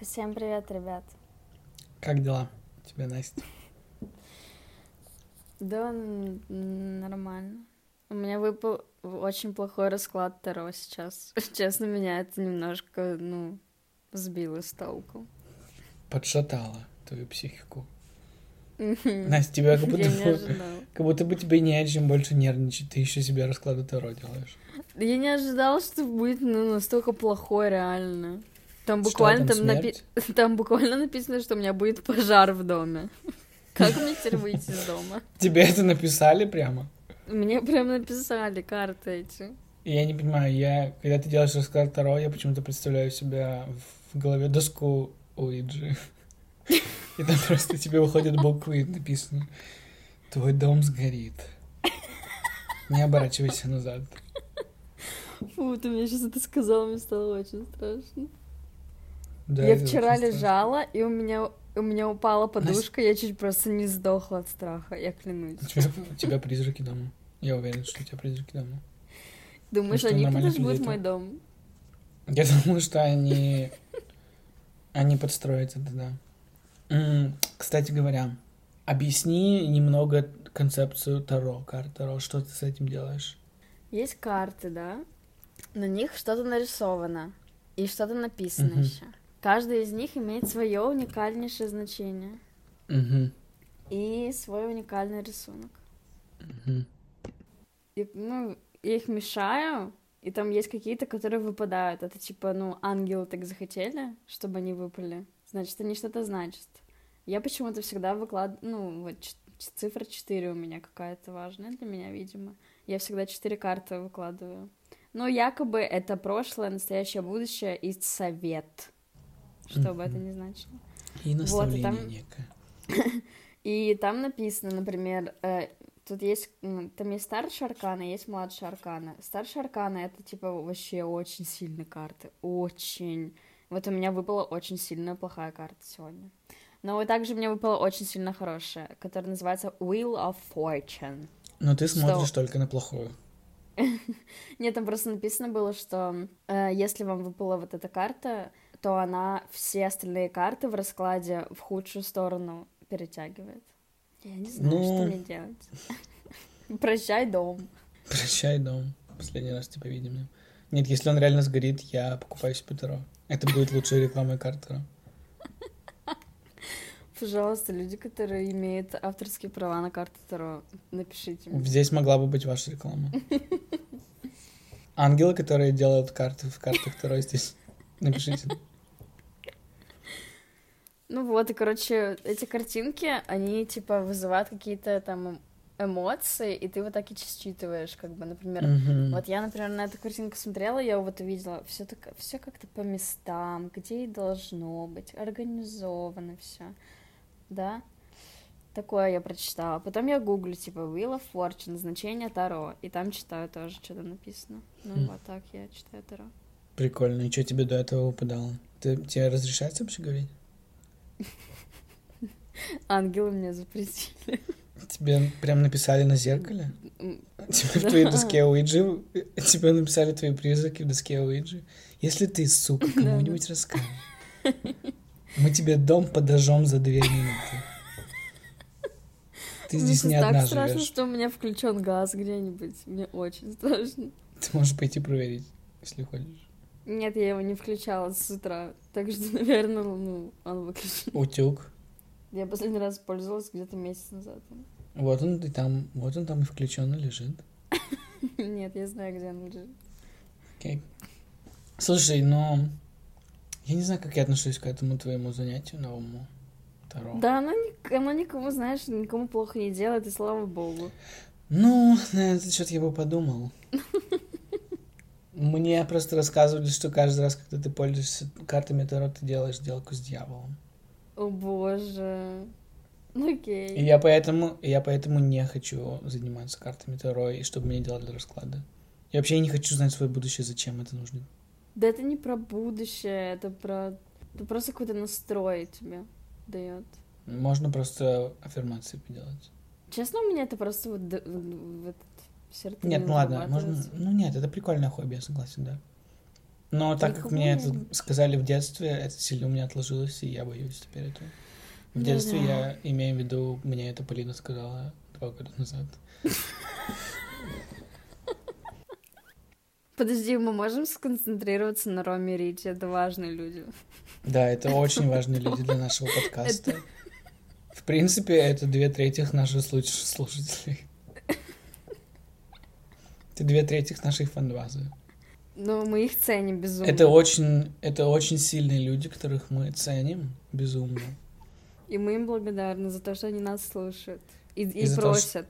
[0.00, 1.02] Всем привет, ребят.
[2.00, 2.48] Как дела
[2.84, 3.42] у тебя, Настя?
[5.58, 7.64] Да, нормально.
[8.08, 11.34] У меня выпал очень плохой расклад Таро сейчас.
[11.52, 13.58] Честно, меня это немножко, ну,
[14.12, 15.26] сбило с толку.
[16.10, 17.84] Подшатала твою психику.
[18.78, 20.40] Настя, тебя как будто, бы,
[20.94, 22.90] как будто бы тебе не о чем больше нервничать.
[22.90, 24.56] Ты еще себе расклады Таро делаешь.
[24.94, 28.40] Я не ожидала, что будет ну, настолько плохой, реально.
[28.88, 32.64] Там Что буквально там, там, напи- там буквально написано, что у меня будет пожар в
[32.64, 33.10] доме.
[33.74, 35.20] Как мне теперь выйти из дома?
[35.36, 36.86] Тебе это написали прямо?
[37.26, 39.50] Мне прям написали карты эти.
[39.84, 43.66] Я не понимаю, я, когда ты делаешь расклад Таро, я почему-то представляю себя
[44.14, 45.94] в голове доску Уиджи.
[46.70, 49.46] И там просто тебе выходят буквы и написано
[50.30, 51.34] «Твой дом сгорит».
[52.88, 54.00] Не оборачивайся назад.
[55.56, 58.28] Фу, ты мне сейчас это сказал, мне стало очень страшно.
[59.48, 63.86] Да, я вчера лежала, и у меня у меня упала подушка, я чуть просто не
[63.86, 65.58] сдохла от страха, я клянусь.
[65.62, 67.10] У тебя, у тебя призраки дома.
[67.40, 68.80] Я уверен, что у тебя призраки дома.
[69.70, 71.40] Думаешь, что, они нормальных когда жгут людей мой дом?
[72.26, 73.70] Я думаю, что они...
[74.92, 76.12] Они подстроят это,
[76.90, 77.32] да.
[77.56, 78.34] Кстати говоря,
[78.86, 82.18] объясни немного концепцию Таро, карт Таро.
[82.18, 83.38] Что ты с этим делаешь?
[83.90, 85.04] Есть карты, да?
[85.74, 87.32] На них что-то нарисовано
[87.76, 88.80] и что-то написано Мгм.
[88.80, 89.04] еще.
[89.40, 92.38] Каждая из них имеет свое уникальнейшее значение
[92.88, 93.32] Мгм,
[93.90, 95.70] и свой уникальный рисунок.
[96.40, 96.86] мгм.
[97.96, 102.02] И, ну, я их мешаю, и там есть какие-то, которые выпадают.
[102.02, 105.26] Это типа, ну, ангелы так захотели, чтобы они выпали.
[105.46, 106.68] Значит, они что-то значат.
[107.26, 109.16] Я почему-то всегда выкладываю, ну, вот
[109.58, 112.56] цифра 4 у меня какая-то важная для меня, видимо.
[112.86, 114.70] Я всегда 4 карты выкладываю.
[115.12, 118.92] Но якобы это прошлое, настоящее, будущее и совет.
[119.68, 120.72] Что бы это ни значило.
[121.24, 122.48] И наставление там- некое.
[123.64, 125.68] И там написано, например, э,
[126.06, 129.14] тут есть, там есть старшие арканы, есть младшие арканы.
[129.20, 133.36] Старшие арканы это типа вообще очень сильные карты, очень.
[133.68, 136.30] Вот у меня выпала очень сильная плохая карта сегодня.
[136.82, 141.26] Но вот также мне выпала очень сильно хорошая, которая называется Wheel of Fortune.
[141.60, 141.98] Но ты Что?
[141.98, 143.10] смотришь только на плохую.
[144.58, 148.50] Нет, там просто написано было, что э, если вам выпала вот эта карта,
[148.80, 153.62] то она все остальные карты в раскладе в худшую сторону перетягивает.
[154.24, 154.84] Я не знаю, Ну.
[154.84, 155.68] что мне делать.
[156.80, 157.68] Прощай, дом.
[158.08, 158.94] Прощай, дом.
[159.16, 160.28] Последний раз тебя видим.
[160.70, 162.98] Нет, если он реально сгорит, я покупаю себе Таро.
[163.28, 164.80] Это будет лучшей рекламой карт Таро.
[167.18, 170.62] Пожалуйста, люди, которые имеют авторские права на карту Таро,
[170.92, 171.64] напишите мне.
[171.64, 173.10] Здесь могла бы быть ваша реклама.
[174.94, 177.56] Ангелы, которые делают карты в картах Таро, здесь
[177.98, 178.48] напишите.
[181.08, 185.38] Ну вот, и, короче, эти картинки, они, типа, вызывают какие-то там эм-
[185.78, 189.12] эмоции, и ты вот так и считываешь, как бы, например, Мгм.
[189.12, 192.80] Вот я, например, на эту картинку смотрела, я вот увидела все так, все как-то по
[192.80, 196.74] местам, где и должно быть, организовано все,
[197.48, 197.80] да.
[198.74, 199.78] Такое я прочитала.
[199.80, 204.60] Потом я гуглю, типа, Wheel of Fortune, значение Таро, и там читаю тоже, что-то написано.
[204.84, 205.06] Ну, Хм.
[205.06, 206.24] вот так я читаю Таро.
[206.76, 207.22] Прикольно.
[207.22, 208.50] И что тебе до этого выпадало?
[208.80, 210.28] Ты, тебе разрешается вообще говорить?
[212.88, 214.40] Ангелы мне запретили.
[214.88, 216.72] Тебе прям написали на зеркале?
[216.98, 219.02] Тебе в твоей доске Уиджи,
[219.46, 221.64] тебе написали твои призраки в доске Уиджи.
[222.00, 223.86] Если ты, сука, кому-нибудь расскажешь,
[225.36, 227.62] мы тебе дом подожжем за две минуты.
[229.68, 230.88] Ты здесь не так одна страшно, живешь.
[230.88, 232.74] что у меня включен газ где-нибудь.
[232.86, 234.10] Мне очень страшно.
[234.40, 235.46] Ты можешь пойти проверить,
[235.82, 236.47] если хочешь.
[236.88, 238.72] Нет, я его не включала с утра.
[238.94, 241.12] Так что, наверное, ну, он выключен.
[241.12, 241.70] Утюг.
[242.32, 244.40] Я последний раз пользовалась где-то месяц назад.
[244.94, 247.36] Вот он и там, вот он там и включенно лежит.
[248.38, 249.68] Нет, я знаю, где он лежит.
[250.58, 250.82] Окей.
[251.76, 252.68] Слушай, ну,
[253.66, 256.26] я не знаю, как я отношусь к этому твоему занятию новому.
[256.90, 257.18] Таро.
[257.20, 257.52] Да, оно,
[257.90, 260.90] оно никому, знаешь, никому плохо не делает, и слава богу.
[261.50, 263.52] Ну, на этот счет я бы подумал.
[265.38, 270.00] Мне просто рассказывали, что каждый раз, когда ты пользуешься картами Таро, ты делаешь сделку с
[270.00, 270.56] дьяволом.
[271.16, 272.44] О боже.
[273.14, 273.84] Ну И окей.
[273.84, 278.62] я поэтому, и я поэтому не хочу заниматься картами Таро, и чтобы мне делали расклады.
[279.12, 281.20] Я вообще не хочу знать свое будущее, зачем это нужно.
[281.74, 283.96] Да это не про будущее, это про...
[284.34, 286.04] Это просто какой-то настрой тебе
[286.46, 286.84] дает.
[287.26, 289.50] Можно просто аффирмации поделать.
[289.90, 292.07] Честно, у меня это просто вот, д- в этот сердце
[292.82, 293.76] Нет, ну ладно, можно...
[293.92, 295.78] Ну нет, это прикольное хобби, я согласен, да.
[296.70, 300.28] Но так как мне не это сказали в детстве, это сильно у меня отложилось, и
[300.28, 301.28] я боюсь теперь этого.
[301.94, 305.86] В детстве я имею в виду, мне это Полина сказала два года назад.
[309.96, 312.68] Подожди, мы можем сконцентрироваться на Роме и Рите?
[312.68, 313.64] Это важные люди.
[314.22, 316.76] Да, это очень важные люди для нашего подкаста.
[317.72, 320.84] В принципе, это две трети наших слуш- слушателей.
[323.38, 324.80] Это две трети нашей фанбазы.
[325.54, 326.90] Но мы их ценим безумно.
[326.90, 331.00] Это очень, это очень сильные люди, которых мы ценим безумно.
[331.86, 334.20] И мы им благодарны за то, что они нас слушают.
[334.56, 335.46] И, и, И за то, просят.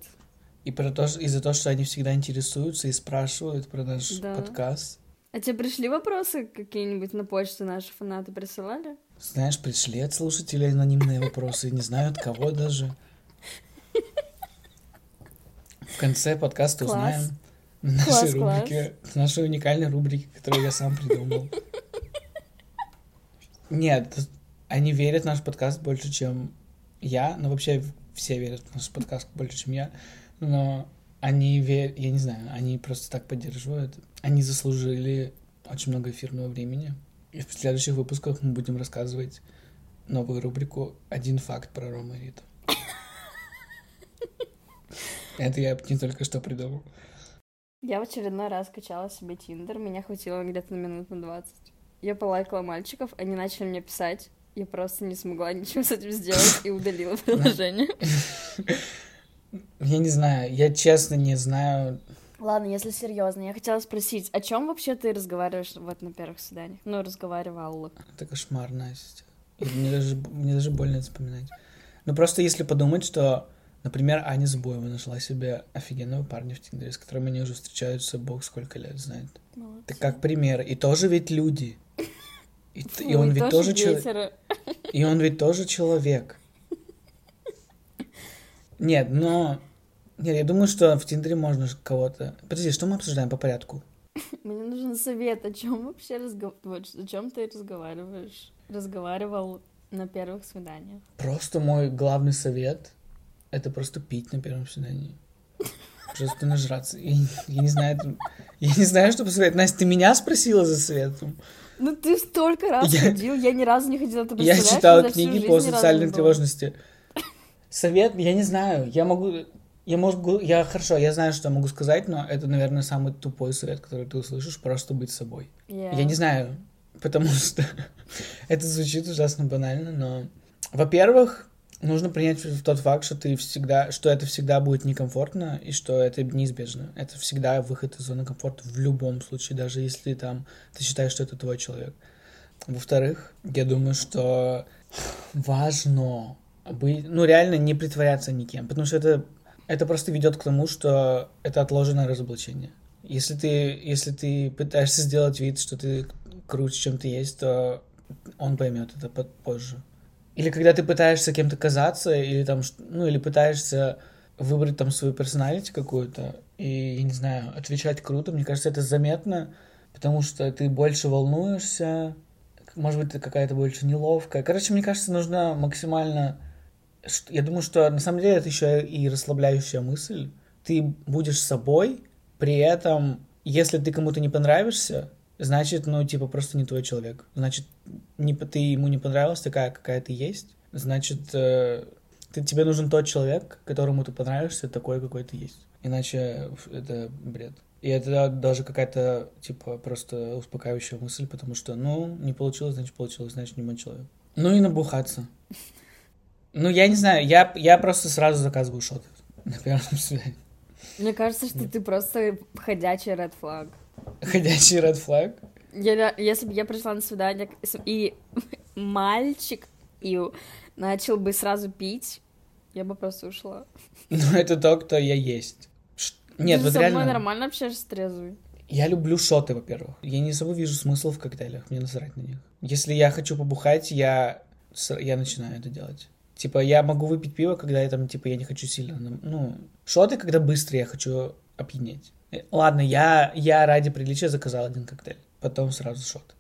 [0.67, 4.35] И, про то, и за то, что они всегда интересуются и спрашивают про наш Да.
[4.35, 4.99] подкаст.
[5.33, 8.99] А тебе пришли вопросы какие-нибудь на почту наши фанаты присылали?
[9.19, 12.95] Знаешь, пришли от слушателей анонимные вопросы, не знаю от кого даже.
[15.81, 16.97] В конце подкаста Класс.
[16.99, 17.38] узнаем
[17.83, 21.49] в нашей Класс, рубрике, нашей уникальной рубрике, которую я сам придумал.
[23.71, 24.17] Нет,
[24.69, 26.53] они верят в наш подкаст больше, чем
[27.01, 27.37] я.
[27.37, 27.83] Ну, вообще,
[28.15, 29.91] все верят в наш подкаст больше, чем я.
[30.41, 30.89] Но
[31.21, 33.97] они верят, я не знаю, они просто так поддерживают.
[34.23, 35.33] Они заслужили
[35.67, 36.95] очень много эфирного времени.
[37.33, 39.43] И в следующих выпусках мы будем рассказывать
[40.07, 42.43] новую рубрику «Один факт про Рома и Риту».
[45.39, 46.83] Это я не только что придумал.
[47.81, 51.55] Я в очередной раз качала себе Тиндер, меня хватило где-то на минут на 20.
[52.03, 56.61] Я полайкала мальчиков, они начали мне писать, я просто не смогла ничего с этим сделать
[56.65, 57.89] и удалила приложение.
[59.79, 62.01] Я не знаю, я честно не знаю.
[62.41, 66.81] Ладно, если серьезно, я хотела спросить, о чем вообще ты разговариваешь вот на первых свиданиях?
[66.85, 67.93] Ну, разговаривала.
[68.17, 69.23] Это кошмар, Настя.
[69.61, 71.49] Мне даже, мне даже больно это вспоминать.
[72.07, 73.49] Ну, просто если подумать, что,
[73.83, 78.45] например, Аня Збоева нашла себе офигенного парня в Тиндере, с которым они уже встречаются, бог
[78.45, 79.27] сколько лет знает.
[79.87, 80.61] Это как пример.
[80.61, 81.79] И тоже ведь люди.
[82.75, 84.33] И, т- и он ведь тоже человек.
[84.93, 86.37] И он ведь тоже человек.
[88.79, 89.59] Нет, но...
[90.19, 92.35] Нет, я думаю, что в Тиндере можно кого-то...
[92.49, 93.83] Подожди, что мы обсуждаем по порядку?
[94.45, 96.95] Мне нужен совет, о чем вообще разговариваешь?
[96.95, 98.53] О чем ты разговариваешь?
[98.69, 99.61] Разговаривал
[99.91, 101.01] на первых свиданиях.
[101.17, 102.93] Просто мой главный совет—
[103.51, 105.17] это просто пить на первом свидании.
[106.17, 106.99] Просто нажраться.
[106.99, 107.17] Я,
[107.49, 108.19] я не знаю,
[108.61, 109.57] я не знаю, что посоветовать.
[109.57, 111.37] Настя, ты меня спросила за советом?
[111.79, 114.27] Ну ты столько раз Я- ходил, я ни разу не ходила.
[114.27, 116.75] Ты Я читала книги по социальной тревожности.
[117.71, 118.91] Совет, я не знаю.
[118.91, 119.45] Я могу...
[119.85, 120.39] Я могу...
[120.41, 124.07] Я хорошо, я знаю, что я могу сказать, но это, наверное, самый тупой совет, который
[124.07, 125.51] ты услышишь, просто быть собой.
[125.69, 125.97] Yeah.
[125.97, 126.57] Я не знаю,
[127.01, 127.65] потому что
[128.49, 130.27] это звучит ужасно банально, но,
[130.73, 131.49] во-первых,
[131.81, 136.23] нужно принять тот факт, что ты всегда, что это всегда будет некомфортно и что это
[136.23, 136.93] неизбежно.
[136.97, 140.47] Это всегда выход из зоны комфорта в любом случае, даже если там
[140.77, 141.95] ты считаешь, что это твой человек.
[142.67, 144.67] Во-вторых, я думаю, что
[145.33, 146.37] важно
[146.71, 149.25] быть, ну реально не притворяться никем, потому что это
[149.69, 152.71] это просто ведет к тому, что это отложенное разоблачение.
[153.05, 156.07] Если ты, если ты пытаешься сделать вид, что ты
[156.47, 157.83] круче, чем ты есть, то
[158.39, 159.77] он поймет это по- позже.
[160.39, 163.99] Или когда ты пытаешься кем-то казаться, или там, ну, или пытаешься
[164.39, 169.53] выбрать там свою персоналити какую-то, и, я не знаю, отвечать круто, мне кажется, это заметно,
[169.93, 172.15] потому что ты больше волнуешься,
[172.77, 174.45] может быть, ты какая-то больше неловкая.
[174.45, 176.39] Короче, мне кажется, нужно максимально...
[177.31, 180.31] Я думаю, что на самом деле это еще и расслабляющая мысль.
[180.63, 182.05] Ты будешь собой,
[182.39, 187.25] при этом, если ты кому-то не понравишься, значит, ну, типа, просто не твой человек.
[187.35, 187.65] Значит,
[188.19, 190.49] не, ты ему не понравилась такая, какая ты есть.
[190.73, 191.85] Значит, э,
[192.33, 195.65] ты, тебе нужен тот человек, которому ты понравишься, такой, какой ты есть.
[195.83, 197.53] Иначе это бред.
[197.81, 203.35] И это даже какая-то, типа, просто успокаивающая мысль, потому что, ну, не получилось, значит, получилось,
[203.35, 204.07] значит, не мой человек.
[204.35, 205.27] Ну и набухаться.
[206.53, 209.07] Ну, я не знаю, я, я просто сразу заказываю шоты
[209.45, 210.35] на первом свидании.
[210.99, 213.69] Мне кажется, что ты просто ходячий red flag.
[214.23, 215.35] Ходячий red flag.
[215.73, 217.49] Я если бы я пришла на свидание
[217.85, 218.15] и
[218.75, 219.69] мальчик
[220.01, 220.19] и
[220.77, 222.21] начал бы сразу пить,
[222.75, 223.67] я бы просто ушла.
[224.11, 225.69] Ну, это то, кто я есть.
[225.97, 227.05] Ш- Нет, Ты вот со мной реально.
[227.13, 228.37] нормально общаешься трезвый.
[228.69, 229.97] Я люблю шоты, во-первых.
[230.03, 232.37] Я не особо вижу смысл в коктейлях, мне насрать на них.
[232.61, 234.43] Если я хочу побухать, я,
[235.01, 236.09] я начинаю это делать.
[236.37, 238.99] Типа, я могу выпить пиво, когда я там, типа, я не хочу сильно...
[238.99, 242.13] нам- Ну, шоты, когда быстро я хочу опьянеть.
[242.31, 245.19] Э, Ладно, я, я ради приличия заказал один коктейль.
[245.41, 246.35] Потом сразу шот.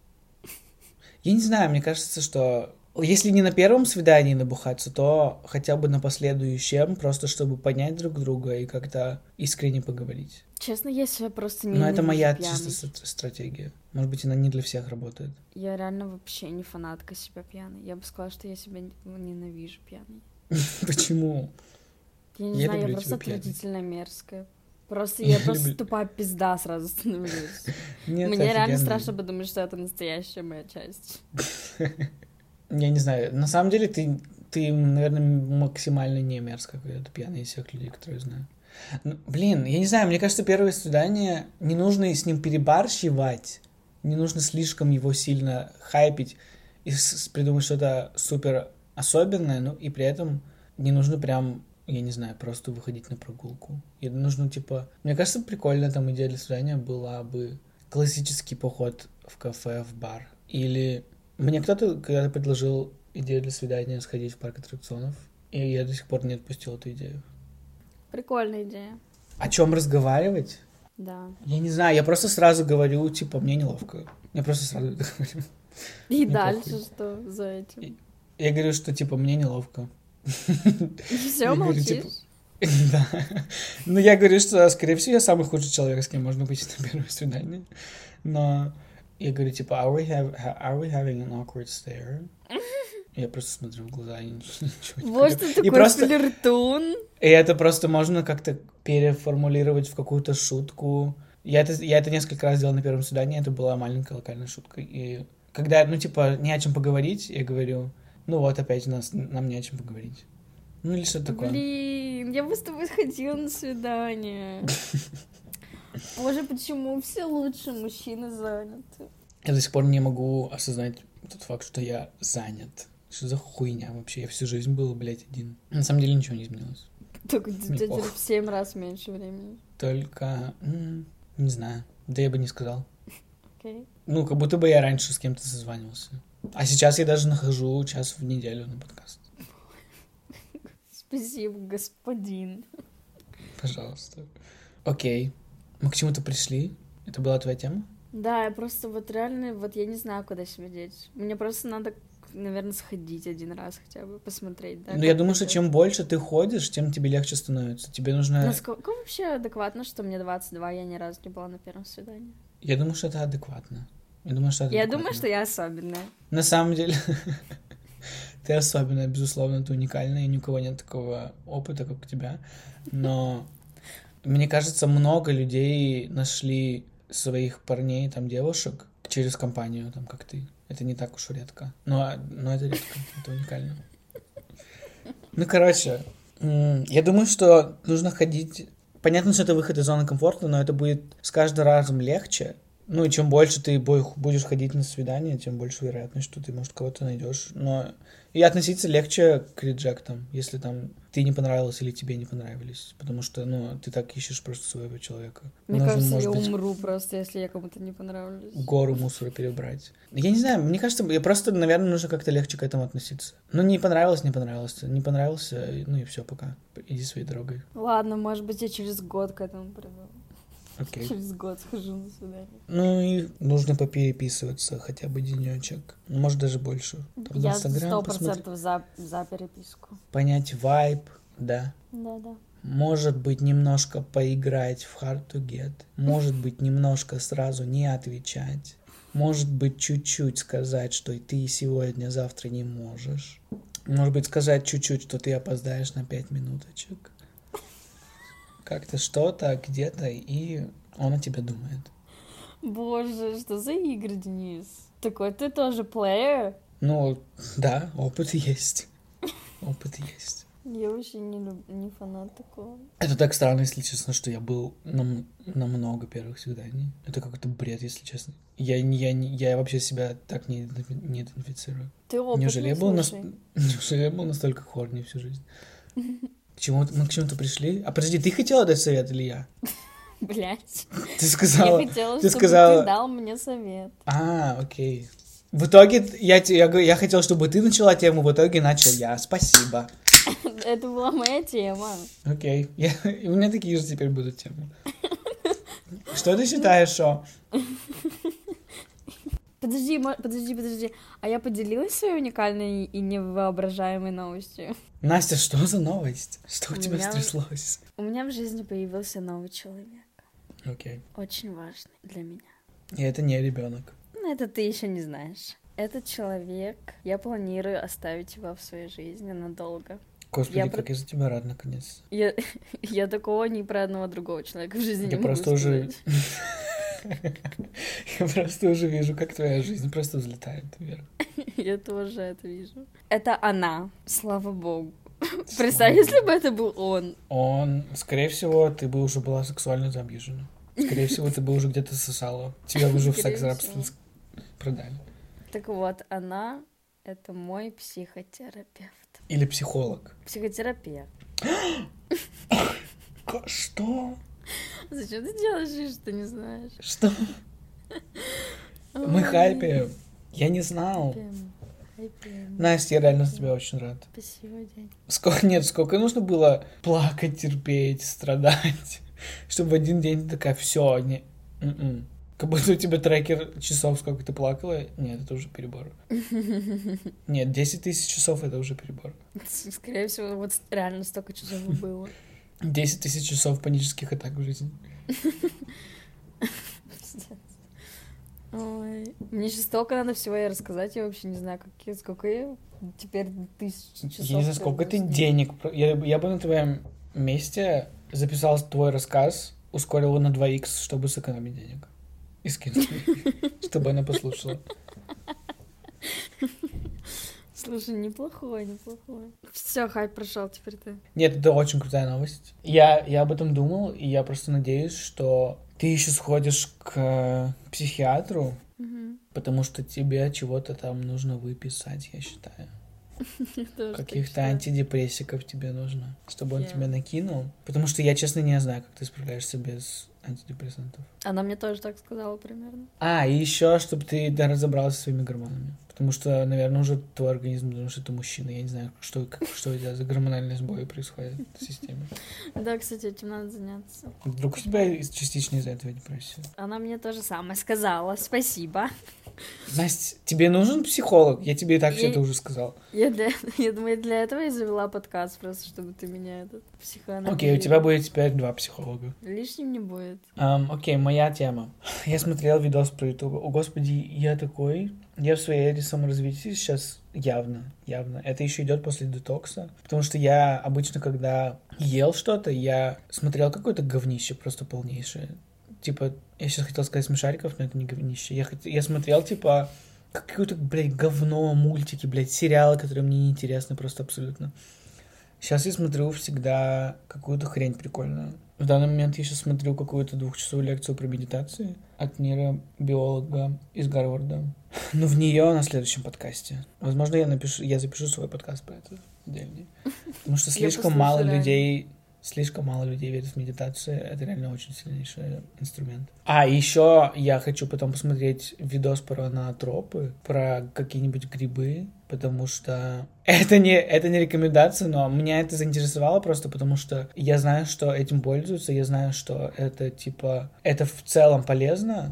[1.24, 2.74] Я не знаю, мне кажется, что...
[2.96, 8.14] если не на первом свидании набухаться, то хотя бы на последующем, просто чтобы понять друг
[8.14, 10.44] друга и как-то искренне поговорить.
[10.58, 13.72] Честно, я себя просто не Но это моя чисто ст- стратегия.
[13.92, 15.30] Может быть, она не для всех работает.
[15.54, 17.82] Я реально вообще не фанатка себя пьяной.
[17.82, 20.20] Я бы сказала, что я себя ненавижу пьяной.
[20.86, 21.50] Почему?
[22.38, 24.46] Я не я знаю, я просто отвратительно мерзкая.
[24.88, 27.66] Просто я, просто тупая пизда сразу становлюсь.
[28.06, 31.22] Нет, Мне реально страшно подумать, что это настоящая моя часть.
[32.70, 33.34] Я не знаю.
[33.34, 37.88] На самом деле ты, ты наверное, максимально не мерзкая, когда ты пьяный из всех людей,
[37.90, 38.46] которые знаю.
[39.04, 43.60] Ну, блин, я не знаю, мне кажется, первое свидание, не нужно с ним перебарщивать,
[44.02, 46.36] не нужно слишком его сильно хайпить
[46.84, 46.92] и
[47.32, 50.42] придумать что-то супер особенное, ну и при этом
[50.76, 53.80] не нужно прям я не знаю, просто выходить на прогулку.
[54.00, 54.88] И нужно, типа...
[55.02, 57.58] Мне кажется, прикольно там идея для свидания была бы
[57.90, 60.28] классический поход в кафе, в бар.
[60.48, 61.04] Или
[61.38, 65.14] мне кто-то когда-то предложил идею для свидания сходить в парк аттракционов,
[65.50, 67.22] и я до сих пор не отпустил эту идею.
[68.10, 68.98] Прикольная идея.
[69.38, 70.60] О чем разговаривать?
[70.96, 71.30] Да.
[71.44, 74.04] Я не знаю, я просто сразу говорю, типа, мне неловко.
[74.32, 75.44] Я просто сразу говорю.
[76.08, 77.96] И дальше что за этим?
[78.36, 79.88] Я говорю, что, типа, мне неловко.
[80.28, 81.86] Все, молчишь?
[81.86, 82.08] Типа,
[82.92, 83.06] да.
[83.86, 86.84] Ну, я говорю, что, скорее всего, я самый худший человек, с кем можно быть на
[86.88, 87.62] первое свидание.
[88.24, 88.72] Но
[89.18, 92.28] я говорю, типа, are we, have, are we having an awkward stare?
[93.14, 96.06] Я просто смотрю в глаза и ничего не Вот ты такой просто...
[96.06, 96.94] флиртун.
[97.20, 101.16] И это просто можно как-то переформулировать в какую-то шутку.
[101.42, 104.80] Я это, я это несколько раз делал на первом свидании, это была маленькая локальная шутка.
[104.80, 107.90] И когда, ну, типа, не о чем поговорить, я говорю,
[108.28, 110.24] ну вот опять у нас, нам не о чем поговорить.
[110.82, 111.48] Ну или что такое.
[111.48, 114.64] Блин, я бы с тобой сходила на свидание.
[116.18, 119.08] Боже, почему все лучшие мужчины заняты?
[119.44, 122.86] Я до сих пор не могу осознать тот факт, что я занят.
[123.10, 124.20] Что за хуйня вообще?
[124.22, 125.56] Я всю жизнь был, блядь, один.
[125.70, 126.86] На самом деле ничего не изменилось.
[127.28, 129.58] Только в семь раз меньше времени.
[129.78, 130.52] Только,
[131.38, 131.82] не знаю.
[132.06, 132.86] Да я бы не сказал.
[133.60, 133.88] Okay.
[134.06, 136.10] Ну, как будто бы я раньше с кем-то созванивался.
[136.54, 139.20] А сейчас я даже нахожу час в неделю на подкаст.
[140.90, 142.64] Спасибо, господин.
[143.60, 144.26] Пожалуйста.
[144.84, 145.32] Окей.
[145.80, 146.76] Мы к чему-то пришли?
[147.06, 147.86] Это была твоя тема?
[148.12, 151.10] Да, я просто вот реально, вот я не знаю, куда себя деть.
[151.14, 151.94] Мне просто надо,
[152.32, 154.94] наверное, сходить один раз хотя бы, посмотреть, да.
[154.96, 157.92] Ну, я думаю, что чем больше ты ходишь, тем тебе легче становится.
[157.92, 158.44] Тебе нужно...
[158.44, 162.32] Насколько вообще адекватно, что мне 22, я ни разу не была на первом свидании?
[162.60, 163.86] Я думаю, что это адекватно.
[164.28, 166.02] Я думаю, что Я думаю, что я особенная.
[166.30, 166.94] На самом деле,
[168.46, 172.38] ты особенная, безусловно, ты уникальная, и ни у кого нет такого опыта, как у тебя.
[172.92, 173.46] Но
[174.24, 180.46] мне кажется, много людей нашли своих парней, там, девушек через компанию, там, как ты.
[180.68, 181.72] Это не так уж редко.
[181.86, 183.76] Но, но это редко, это уникально.
[185.32, 186.02] Ну, короче,
[186.42, 188.68] я думаю, что нужно ходить...
[189.00, 192.56] Понятно, что это выход из зоны комфорта, но это будет с каждым разом легче,
[192.88, 196.72] ну и чем больше ты будешь ходить на свидание, тем больше вероятность, что ты, может,
[196.72, 197.50] кого-то найдешь.
[197.54, 197.92] Но
[198.32, 202.94] и относиться легче к реджектам, если там ты не понравился или тебе не понравились.
[202.98, 205.42] Потому что, ну, ты так ищешь просто своего человека.
[205.66, 208.54] Мне Нужно, кажется, я быть, умру просто, если я кому-то не понравлюсь.
[208.54, 209.92] Гору мусора перебрать.
[210.12, 213.34] Я не знаю, мне кажется, я просто, наверное, нужно как-то легче к этому относиться.
[213.52, 214.82] Ну, не понравилось, не понравилось.
[214.82, 216.56] Не понравился, ну и все, пока.
[216.86, 217.62] Иди своей дорогой.
[217.74, 220.08] Ладно, может быть, я через год к этому приду.
[220.78, 221.08] Okay.
[221.08, 222.46] Через год схожу на свидание.
[222.68, 225.96] Ну и нужно попереписываться хотя бы денечек.
[226.06, 227.04] Ну, может, даже больше.
[227.14, 229.98] Там Я сто процентов за, за переписку.
[230.12, 231.02] Понять вайб,
[231.36, 231.74] да.
[231.90, 232.36] Да, да.
[232.62, 235.72] Может быть, немножко поиграть в Hard to Get.
[235.96, 238.76] Может быть, немножко сразу не отвечать.
[239.14, 243.40] Может быть, чуть-чуть сказать, что ты сегодня, завтра не можешь.
[243.86, 247.10] Может быть, сказать чуть-чуть, что ты опоздаешь на пять минуточек
[248.68, 250.66] как-то что-то где-то, и
[250.98, 251.80] он о тебе думает.
[252.60, 254.66] Боже, что за игры, Денис?
[255.00, 256.54] Такой ты тоже плеер?
[256.80, 257.18] Ну,
[257.56, 258.88] да, опыт есть.
[259.62, 260.46] Опыт есть.
[260.64, 261.66] Я вообще не, люб...
[261.68, 262.78] не фанат такого.
[262.98, 266.92] Это так странно, если честно, что я был на, на много первых свиданий.
[267.06, 268.34] Это какой-то бред, если честно.
[268.58, 271.90] Я, я, я, я вообще себя так не, не идентифицирую.
[272.08, 273.02] Ты опытный, Неужели я был, на...
[273.54, 275.42] Неужели я был настолько хорный всю жизнь?
[276.58, 277.84] К чему мы к чему-то пришли?
[277.86, 279.46] А подожди, ты хотела дать совет или я?
[280.20, 280.88] Блять.
[281.16, 281.80] Ты сказала...
[281.80, 282.80] Я хотела, ты чтобы сказала...
[282.80, 283.92] ты дал мне совет.
[284.04, 285.08] А, окей.
[285.52, 289.16] В итоге я, я, я хотел, чтобы ты начала тему, в итоге начал я.
[289.18, 289.88] Спасибо.
[290.64, 291.94] Это была моя тема.
[292.24, 292.68] Окей.
[292.76, 294.68] Я, у меня такие же теперь будут темы.
[296.16, 297.24] Что ты считаешь, что...
[299.60, 300.92] Подожди, подожди, подожди.
[301.20, 304.76] А я поделилась своей уникальной и невоображаемой новостью.
[305.02, 306.40] Настя, что за новость?
[306.46, 307.80] Что у, У тебя меня- стряслось?
[307.96, 309.88] У меня в жизни появился новый человек.
[310.64, 311.00] Окей.
[311.16, 312.40] Очень важный для меня.
[312.96, 313.92] И это не ребенок.
[314.14, 315.56] Ну, это ты еще не знаешь.
[315.76, 319.98] Этот человек, я планирую оставить его в своей жизни надолго.
[320.30, 322.02] Господи, Я как про- я за тебя рад, наконец.
[322.10, 322.34] Я,
[322.82, 325.90] я такого ни про одного другого человека в жизни Я не могу просто уже...
[328.20, 331.04] Я просто уже вижу, как твоя жизнь просто взлетает вверх.
[331.56, 332.86] Я тоже это вижу.
[333.08, 334.92] Это она, слава богу.
[335.56, 337.16] Представь, если бы это был он.
[337.28, 340.46] Он, скорее всего, ты бы уже была сексуально заобижена.
[340.76, 342.54] Скорее всего, ты бы уже где-то сосала.
[342.66, 343.82] Тебя бы уже в секс-рабство
[344.58, 344.94] продали.
[345.50, 346.62] Так вот, она—
[347.04, 348.92] это мой психотерапевт.
[349.28, 350.14] Или психолог.
[350.24, 351.08] Психотерапевт.
[353.46, 354.14] Что?
[354.90, 356.72] Зачем ты делаешь вид, что не знаешь?
[356.80, 357.12] Что?
[358.94, 359.88] Мы хайпе.
[360.32, 361.12] Я не знал.
[361.12, 361.52] хайпим,
[361.96, 362.56] хайпим.
[362.58, 363.96] Настя, я реально за тебя очень рад.
[364.12, 364.90] Спасибо, дядь.
[365.08, 369.00] Сколько, нет, сколько нужно было плакать, терпеть, страдать,
[369.48, 371.22] чтобы в один день ты такая, все, не...
[371.60, 372.06] м-м».
[372.38, 374.86] Как будто у тебя трекер часов, сколько ты плакала.
[374.96, 375.88] Нет, это уже перебор.
[377.26, 379.12] Нет, 10 тысяч часов это уже перебор.
[379.44, 382.08] Скорее всего, вот реально столько часов было.
[382.60, 384.70] 10 тысяч часов панических атак в жизни.
[388.52, 392.56] Ой, мне сейчас столько надо всего ей рассказать, я вообще не знаю, какие, сколько я
[392.96, 394.26] теперь тысяч часов.
[394.26, 395.52] Я не знаю, сколько ты денег...
[395.72, 396.82] Я, я бы на твоем
[397.14, 401.88] месте записал твой рассказ, ускорил его на 2х, чтобы сэкономить денег.
[402.42, 402.84] И скинул
[403.62, 404.58] чтобы она послушала.
[407.68, 409.30] Слушай, неплохой, неплохой.
[409.52, 410.96] Все, хайп прошел, теперь ты.
[411.14, 412.54] Нет, это очень крутая новость.
[412.62, 418.54] Я, я об этом думал, и я просто надеюсь, что ты еще сходишь к психиатру,
[418.78, 419.18] Мгм.
[419.34, 422.68] потому что тебе чего-то там нужно выписать, я считаю.
[423.96, 427.46] Каких-то антидепрессиков тебе нужно, чтобы он тебя накинул.
[427.66, 431.04] Потому что я, честно, не знаю, как ты справляешься без антидепрессантов.
[431.24, 432.86] Она мне тоже так сказала примерно.
[433.00, 435.74] А, и еще, чтобы ты разобрался со своими гормонами.
[435.98, 438.50] Потому что, наверное, уже твой организм думает, что ты мужчина.
[438.50, 442.06] Я не знаю, что, как, что тебя за гормональные сбои происходят в системе.
[442.54, 444.12] Да, кстати, этим надо заняться.
[444.24, 446.40] Вдруг у тебя частично из-за этого депрессия?
[446.56, 448.14] Она мне то же самое сказала.
[448.14, 448.90] Спасибо.
[449.76, 451.44] Настя, тебе нужен психолог?
[451.44, 452.76] Я тебе и так все Я- это уже сказал.
[452.92, 453.28] Я, для...
[453.58, 457.36] я думаю, для этого и завела подкаст, просто чтобы ты меня этот психоанализировал.
[457.36, 459.14] Окей, у тебя будет теперь два психолога.
[459.22, 460.18] Лишним не будет.
[460.36, 461.70] Ам, окей, моя тема.
[462.06, 463.34] Я смотрел видос про YouTube.
[463.34, 464.92] О, господи, я такой...
[465.16, 468.22] Я в своей эре саморазвития сейчас явно, явно.
[468.24, 469.68] Это еще идет после детокса.
[469.82, 475.30] Потому что я обычно, когда ел что-то, я смотрел какое-то говнище просто полнейшее.
[475.80, 478.34] Типа, я сейчас хотел сказать смешариков, но это не говнище.
[478.34, 479.68] Я, хот- я смотрел, типа,
[480.12, 484.52] какое-то, блядь, говно, мультики, блядь, сериалы, которые мне не интересны просто абсолютно.
[485.40, 488.34] Сейчас я смотрю всегда какую-то хрень прикольную.
[488.58, 494.42] В данный момент я сейчас смотрю какую-то двухчасовую лекцию про медитации от нейробиолога из Гарварда.
[494.92, 496.66] Ну, в нее на следующем подкасте.
[496.80, 499.68] Возможно, я напишу, я запишу свой подкаст про это отдельный.
[500.18, 501.88] Потому что слишком мало людей,
[502.28, 504.00] слишком мало людей верят в медитацию.
[504.00, 506.08] Это реально очень сильнейший инструмент.
[506.24, 513.58] А, еще я хочу потом посмотреть видос про наотропы, про какие-нибудь грибы, потому что это
[513.58, 518.20] не, это не рекомендация, но меня это заинтересовало просто потому, что я знаю, что этим
[518.20, 522.10] пользуются, я знаю, что это типа, это в целом полезно,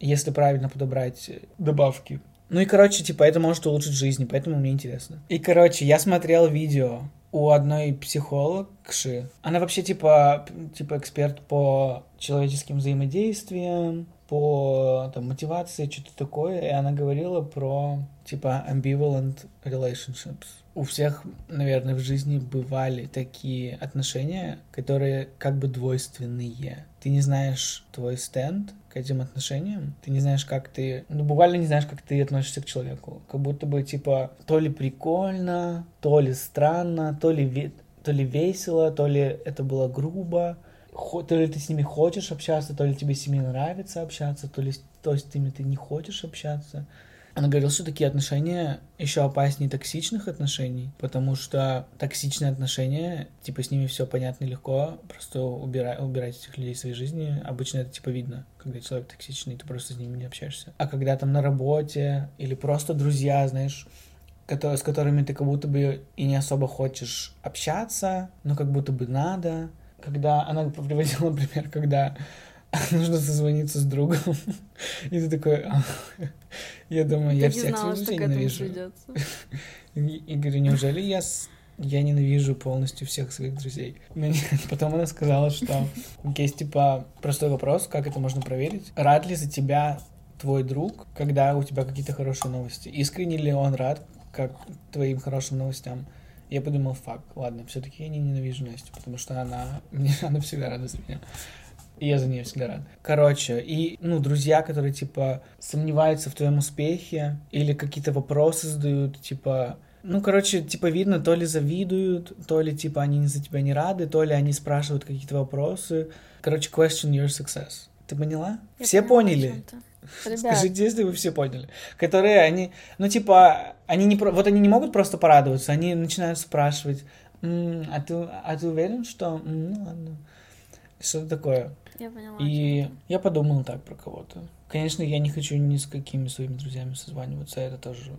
[0.00, 2.20] если правильно подобрать добавки.
[2.50, 5.18] Ну и, короче, типа, это может улучшить жизнь, поэтому мне интересно.
[5.28, 9.30] И, короче, я смотрел видео у одной психологши.
[9.42, 16.60] Она вообще, типа, типа эксперт по человеческим взаимодействиям, по там, мотивации, что-то такое.
[16.60, 20.46] И она говорила про, типа, ambivalent relationships.
[20.78, 26.84] У всех, наверное, в жизни бывали такие отношения, которые как бы двойственные.
[27.00, 31.04] Ты не знаешь твой стенд к этим отношениям, ты не знаешь, как ты...
[31.08, 33.22] Ну, буквально не знаешь, как ты относишься к человеку.
[33.28, 37.72] Как будто бы, типа, то ли прикольно, то ли странно, то ли, ве-
[38.04, 40.58] то ли весело, то ли это было грубо,
[40.92, 44.48] Хо- то ли ты с ними хочешь общаться, то ли тебе с ними нравится общаться,
[44.48, 46.86] то ли то с ними ты не хочешь общаться.
[47.38, 53.70] Она говорила, что такие отношения еще опаснее токсичных отношений, потому что токсичные отношения, типа с
[53.70, 57.40] ними все понятно и легко, просто убирай, убирать этих людей из своей жизни.
[57.44, 60.74] Обычно это типа видно, когда человек токсичный, ты просто с ними не общаешься.
[60.78, 63.86] А когда там на работе или просто друзья, знаешь,
[64.46, 68.90] которые, с которыми ты как будто бы и не особо хочешь общаться, но как будто
[68.90, 69.70] бы надо.
[70.02, 72.16] Когда она приводила пример, когда
[72.90, 74.18] нужно созвониться с другом.
[75.10, 75.82] И ты такой, «А,
[76.88, 78.92] я думаю, я всех своих этому ненавижу.
[79.94, 81.20] И говорю, неужели я,
[81.78, 83.96] я ненавижу полностью всех своих друзей?
[84.70, 85.88] Потом она сказала, что
[86.36, 88.92] есть, типа, простой вопрос, как это можно проверить.
[88.96, 90.00] Рад ли за тебя
[90.38, 92.88] твой друг, когда у тебя какие-то хорошие новости?
[92.88, 94.52] Искренне ли он рад как
[94.92, 96.06] твоим хорошим новостям?
[96.50, 100.70] Я подумал, фак, ладно, все-таки я не ненавижу Настю, потому что она, мне, она всегда
[100.70, 101.20] рада за меня.
[102.00, 102.80] И я за нее всегда рад.
[103.02, 109.78] Короче, и, ну, друзья, которые, типа, сомневаются в твоем успехе или какие-то вопросы задают, типа,
[110.02, 114.06] ну, короче, типа, видно, то ли завидуют, то ли, типа, они за тебя не рады,
[114.06, 116.10] то ли они спрашивают какие-то вопросы.
[116.40, 117.88] Короче, question your success.
[118.06, 118.58] Ты поняла?
[118.78, 119.62] Я все поняли?
[120.38, 121.68] Скажите, если вы все поняли.
[121.98, 126.38] Которые они, ну, типа, они не, про- вот они не могут просто порадоваться, они начинают
[126.38, 127.04] спрашивать,
[127.42, 129.38] «М, а, ты, а ты уверен, что...
[129.38, 130.16] Ну, ладно.
[131.00, 131.70] Что-то такое.
[132.00, 132.36] Я поняла.
[132.40, 134.42] И я подумал так про кого-то.
[134.68, 138.12] Конечно, я не хочу ни с какими своими друзьями созваниваться, это тоже,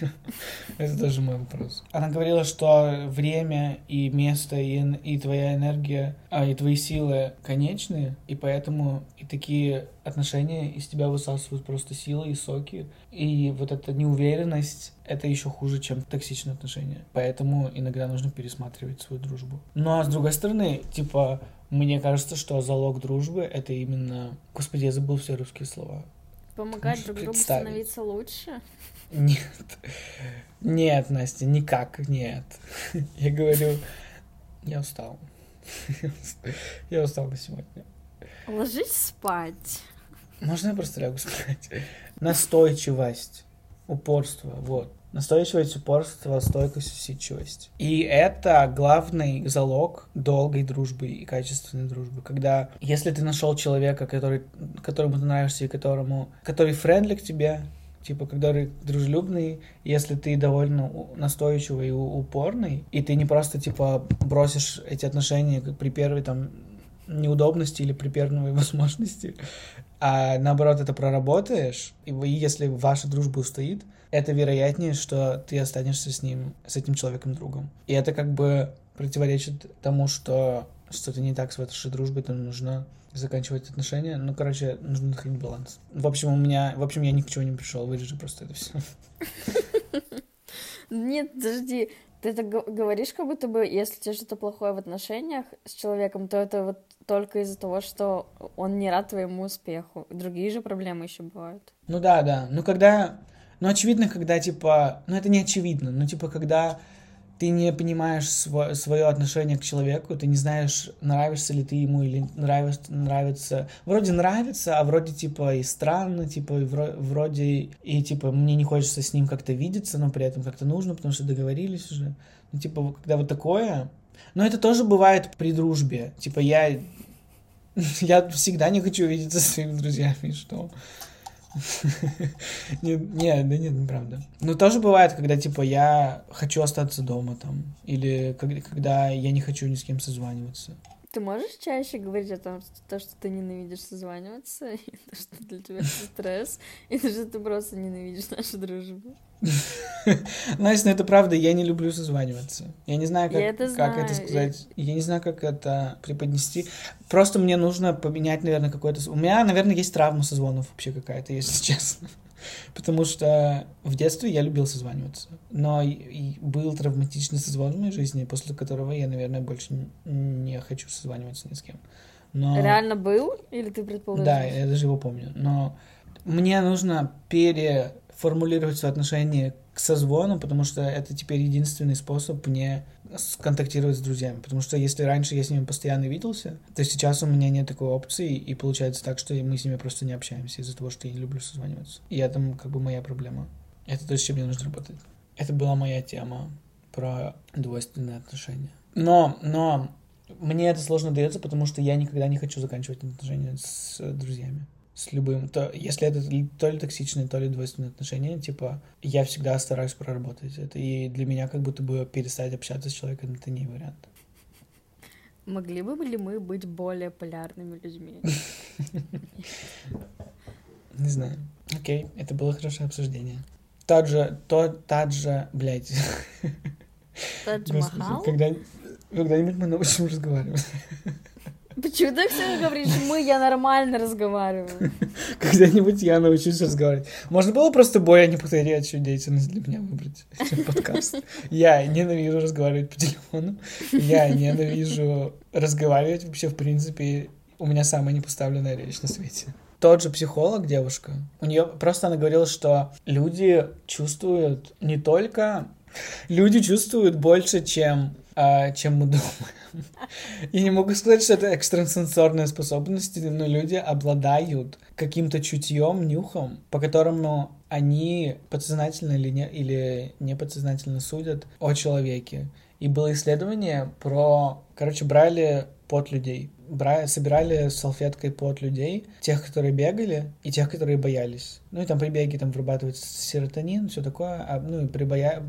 [0.78, 1.84] это тоже мой вопрос.
[1.92, 8.16] Она говорила, что время и место, и, и твоя энергия, а, и твои силы конечны,
[8.28, 12.86] и поэтому и такие отношения из тебя высасывают просто силы и соки.
[13.12, 17.04] И вот эта неуверенность, это еще хуже, чем токсичные отношения.
[17.12, 19.60] Поэтому иногда нужно пересматривать свою дружбу.
[19.74, 24.36] Ну а с другой стороны, типа, мне кажется, что залог дружбы— это именно...
[24.54, 26.04] Господи, я забыл все русские слова.
[26.56, 28.60] Помогать друг другу становиться лучше.
[29.12, 29.78] Нет.
[30.60, 32.44] Нет, Настя, никак нет.
[33.16, 33.78] Я говорю,
[34.64, 35.18] я устал.
[36.90, 37.84] Я устал на сегодня.
[38.46, 39.80] Ложись спать.
[40.40, 41.70] Можно я просто лягу спать?
[42.18, 43.44] Настойчивость,
[43.86, 44.92] упорство, вот.
[45.12, 47.70] Настойчивость, упорство, стойкость, усидчивость.
[47.78, 52.22] И это главный залог долгой дружбы и качественной дружбы.
[52.22, 54.42] Когда, если ты нашел человека, который,
[54.82, 57.62] которому ты нравишься и которому, который френдли к тебе,
[58.02, 64.80] типа, который дружелюбный, если ты довольно настойчивый и упорный, и ты не просто, типа, бросишь
[64.88, 66.50] эти отношения при первой, там,
[67.08, 69.34] неудобности или при первой возможности,
[69.98, 76.22] а наоборот это проработаешь, и если ваша дружба устоит, это вероятнее, что ты останешься с
[76.22, 77.70] ним, с этим человеком другом.
[77.86, 82.86] И это как бы противоречит тому, что что-то не так с вашей дружбой, то нужно
[83.12, 84.16] заканчивать отношения.
[84.16, 85.78] Ну, короче, нужно находить баланс.
[85.92, 86.74] В общем, у меня...
[86.76, 87.86] В общем, я ни к чему не пришел.
[87.86, 88.72] Вырежи просто это все.
[90.90, 91.90] Нет, подожди.
[92.20, 95.72] Ты так г- говоришь, как будто бы, если у тебя что-то плохое в отношениях с
[95.72, 100.06] человеком, то это вот только из-за того, что он не рад твоему успеху.
[100.10, 101.72] Другие же проблемы еще бывают.
[101.86, 102.46] Ну да, да.
[102.50, 103.18] Ну когда...
[103.60, 105.02] Ну очевидно, когда типа...
[105.06, 105.90] Ну это не очевидно.
[105.90, 106.78] Ну типа когда
[107.38, 112.02] ты не понимаешь сво- свое отношение к человеку, ты не знаешь, нравишься ли ты ему
[112.02, 113.68] или нравишь, нравится...
[113.86, 118.64] Вроде нравится, а вроде типа и странно, типа и вро- вроде и типа мне не
[118.64, 122.14] хочется с ним как-то видеться, но при этом как-то нужно, потому что договорились уже.
[122.52, 123.90] Ну типа когда вот такое...
[124.34, 126.12] Но это тоже бывает при дружбе.
[126.18, 126.78] Типа я...
[128.00, 130.70] Я всегда не хочу видеться со своими друзьями, что...
[132.82, 134.22] Не, не, да нет, неправда.
[134.40, 139.66] Но тоже бывает, когда, типа, я хочу остаться дома там, или когда я не хочу
[139.66, 140.76] ни с кем созваниваться.
[141.12, 145.44] Ты можешь чаще говорить о том, что то, что ты ненавидишь созваниваться, и то, что
[145.44, 149.16] для тебя это стресс, и то, что ты просто ненавидишь нашу дружбу?
[150.58, 152.64] Настя, ну это правда, я не люблю созваниваться.
[152.86, 154.66] Я не знаю, как, Я это как это сказать.
[154.76, 156.66] Я не знаю, как это преподнести.
[157.08, 159.10] Просто мне нужно поменять, наверное, какой-то...
[159.10, 162.08] У меня, наверное, есть травма созвонов вообще какая-то, если честно.
[162.74, 165.28] Потому что в детстве я любил созваниваться.
[165.50, 170.88] Но и- был травматичный созвон в моей жизни, после которого я, наверное, больше не хочу
[170.88, 171.78] созваниваться ни с кем.
[172.32, 172.56] Но...
[172.62, 173.34] Реально был?
[173.50, 174.54] Или ты Да, предполагаешь?
[174.54, 175.32] я даже его помню.
[175.34, 175.76] Но
[176.24, 182.84] мне нужно переформулировать свое отношение к созвону, потому что это теперь единственный способ мне
[183.40, 184.40] контактировать с друзьями.
[184.40, 187.88] Потому что если раньше я с ними постоянно виделся, то сейчас у меня нет такой
[187.88, 191.14] опции, и получается так, что мы с ними просто не общаемся из-за того, что я
[191.14, 192.00] не люблю созваниваться.
[192.10, 193.48] И это как бы моя проблема.
[193.86, 194.96] Это то, с чем мне нужно работать.
[195.36, 196.50] Это была моя тема
[196.92, 198.70] про двойственные отношения.
[198.94, 199.90] Но, но
[200.38, 204.66] мне это сложно дается, потому что я никогда не хочу заканчивать отношения с друзьями.
[205.00, 205.48] С любым.
[205.48, 206.20] То, если это
[206.58, 210.78] то ли токсичные, то ли двойственные отношения, типа, я всегда стараюсь проработать это.
[210.78, 213.96] И для меня как будто бы перестать общаться с человеком это не вариант.
[215.46, 218.20] Могли бы ли мы быть более полярными людьми?
[220.98, 221.38] Не знаю.
[221.72, 223.38] Окей, это было хорошее обсуждение.
[223.86, 225.90] Тот же, тот, тот же, блядь.
[227.46, 228.22] Тадж Махал?
[228.22, 228.50] когда,
[229.10, 230.66] когда-нибудь мы научим разговаривать.
[231.82, 234.92] Почему ты все говоришь мы, я нормально разговариваю?
[235.38, 237.08] Когда-нибудь я научусь разговаривать.
[237.30, 241.16] Можно было просто более неподходящую деятельность для меня выбрать, чем подкаст.
[241.50, 243.56] Я ненавижу разговаривать по телефону.
[243.92, 247.30] Я ненавижу разговаривать вообще, в принципе.
[247.58, 252.16] У меня самая непоставленная речь на свете тот же психолог, девушка, у нее просто она
[252.16, 255.68] говорила, что люди чувствуют не только...
[256.28, 258.14] Люди чувствуют больше, чем,
[258.74, 259.24] чем мы думаем.
[260.52, 266.80] Я не могу сказать, что это экстрасенсорные способности, но люди обладают каким-то чутьем, нюхом, по
[266.80, 272.48] которому они подсознательно или не, или неподсознательно судят о человеке.
[272.80, 274.64] И было исследование про...
[274.74, 280.96] Короче, брали под людей брали, собирали салфеткой под людей, тех, которые бегали, и тех, которые
[280.96, 281.60] боялись.
[281.70, 284.44] Ну и там при беге там вырабатывается серотонин, все такое.
[284.48, 285.42] А, ну и при боя...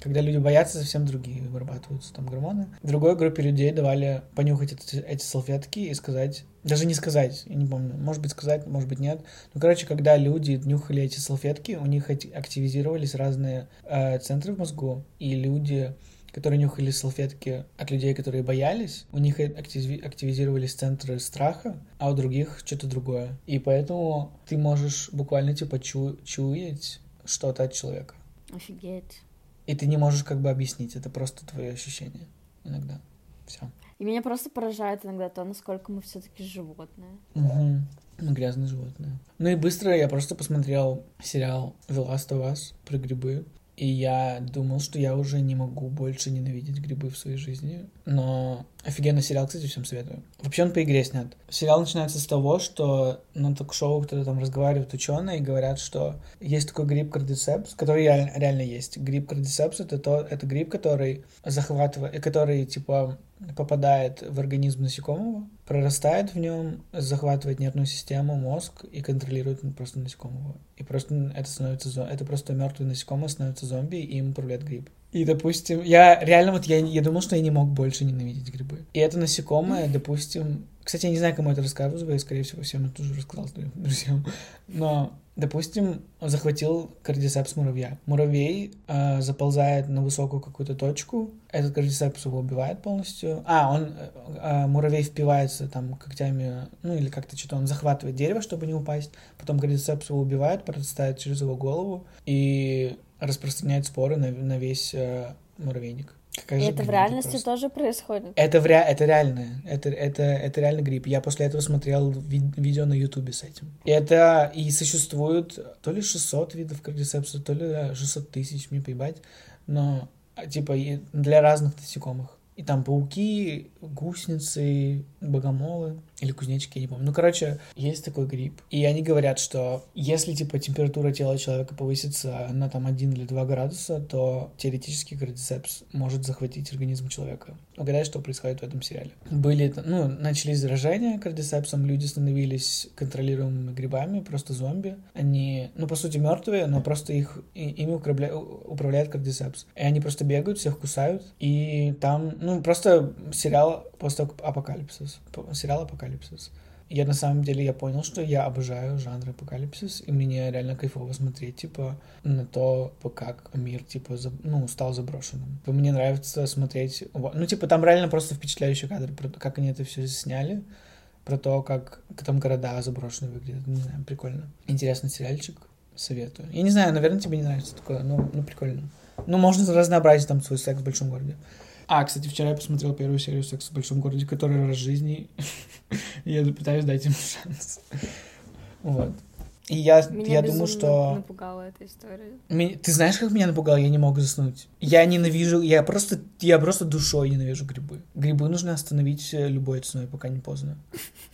[0.00, 2.66] когда люди боятся, совсем другие вырабатываются там гормоны.
[2.82, 7.66] Другой группе людей давали понюхать эти, эти салфетки и сказать, даже не сказать, я не
[7.66, 9.20] помню, может быть сказать, может быть нет.
[9.54, 15.04] Ну, короче, когда люди нюхали эти салфетки, у них активизировались разные э, центры в мозгу,
[15.20, 15.94] и люди
[16.36, 22.58] которые нюхали салфетки от людей, которые боялись, у них активизировались центры страха, а у других
[22.58, 23.38] что-то другое.
[23.46, 28.16] И поэтому ты можешь буквально типа чу чуять что-то от человека.
[28.54, 29.22] Офигеть.
[29.64, 32.26] И ты не можешь как бы объяснить, это просто твое ощущение
[32.64, 33.00] иногда.
[33.46, 33.70] Все.
[33.98, 37.16] И меня просто поражает иногда то, насколько мы все-таки животные.
[37.34, 37.80] Угу.
[38.18, 39.18] Мы грязные животные.
[39.38, 43.46] Ну и быстро я просто посмотрел сериал The Last of Us про грибы.
[43.76, 47.86] И я думал, что я уже не могу больше ненавидеть грибы в своей жизни.
[48.06, 50.22] Но офигенный сериал, кстати, всем советую.
[50.42, 51.26] Вообще он по игре снят.
[51.50, 56.68] Сериал начинается с того, что на ток-шоу кто-то там разговаривает ученые и говорят, что есть
[56.68, 58.96] такой гриб кардицепс, который реально, реально есть.
[58.96, 63.18] Гриб кардицепс это, то, это гриб, который захватывает, который типа
[63.56, 70.56] попадает в организм насекомого, прорастает в нем, захватывает нервную систему, мозг и контролирует просто насекомого.
[70.76, 74.88] И просто это становится это просто мертвый насекомый становится зомби, и им управляет гриб.
[75.12, 78.84] И, допустим, я реально вот я, я думал, что я не мог больше ненавидеть грибы.
[78.92, 82.98] И это насекомое, допустим, кстати, я не знаю, кому это рассказываю, скорее всего, всем это
[82.98, 84.24] тоже рассказал своим друзьям.
[84.68, 87.98] Но, допустим, захватил кардицепс муравья.
[88.06, 93.42] Муравей э, заползает на высокую какую-то точку, этот кардицепс его убивает полностью.
[93.46, 93.94] А, он,
[94.40, 99.10] э, муравей впивается там когтями, ну или как-то что-то, он захватывает дерево, чтобы не упасть.
[99.38, 105.34] Потом кардицепс его убивает, прорастает через его голову и распространяет споры на, на весь э,
[105.58, 106.15] муравейник.
[106.36, 107.44] Какая это в реальности просто.
[107.44, 108.32] тоже происходит?
[108.36, 108.76] Это, в ре...
[108.76, 109.62] это реально.
[109.64, 111.06] Это, это, это реально грипп.
[111.06, 112.42] Я после этого смотрел ви...
[112.56, 113.72] видео на ютубе с этим.
[113.84, 119.16] И это и существует то ли 600 видов кардицепса, то ли 600 тысяч, мне поебать.
[119.66, 120.08] Но
[120.50, 120.76] типа
[121.12, 122.36] для разных насекомых.
[122.56, 127.04] И там пауки, гусеницы, богомолы или кузнечики, я не помню.
[127.04, 128.60] Ну, короче, есть такой гриб.
[128.70, 133.44] И они говорят, что если, типа, температура тела человека повысится на там 1 или 2
[133.44, 137.56] градуса, то теоретически кардицепс может захватить организм человека.
[137.76, 139.10] Угадай, что происходит в этом сериале.
[139.30, 144.96] Были, ну, начались заражения кардицепсом, люди становились контролируемыми грибами, просто зомби.
[145.12, 149.66] Они, ну, по сути, мертвые, но просто их, ими управляет кардицепс.
[149.76, 153.84] И они просто бегают, всех кусают, и там, ну, просто сериал
[155.52, 156.50] Сериал апокалипсис.
[156.88, 161.12] Я на самом деле я понял, что я обожаю жанр апокалипсис, и мне реально кайфово
[161.12, 165.60] смотреть, типа, на то, как мир, типа, за, ну, стал заброшенным.
[165.66, 170.62] Мне нравится смотреть, ну, типа, там реально просто впечатляющий кадр, как они это все сняли,
[171.24, 174.48] про то, как там города заброшенные выглядят, не знаю, прикольно.
[174.68, 175.56] Интересный сериальчик,
[175.96, 176.48] советую.
[176.52, 178.88] Я не знаю, наверное, тебе не нравится такое, но, ну, прикольно.
[179.26, 181.34] Ну, можно разнообразить там свой секс в большом городе.
[181.88, 185.28] А, кстати, вчера я посмотрел первую серию «Секс в большом городе», которая раз в жизни.
[186.24, 187.80] я пытаюсь дать им шанс.
[188.82, 189.12] Вот.
[189.68, 191.16] И я, меня я думаю, что...
[191.16, 192.30] напугала эта история.
[192.48, 192.76] Меня...
[192.78, 193.76] Ты знаешь, как меня напугало?
[193.76, 194.68] Я не могу заснуть.
[194.80, 195.60] Я ненавижу...
[195.60, 196.20] Я просто...
[196.40, 198.00] Я просто душой ненавижу грибы.
[198.14, 200.78] Грибы нужно остановить любой ценой, пока не поздно.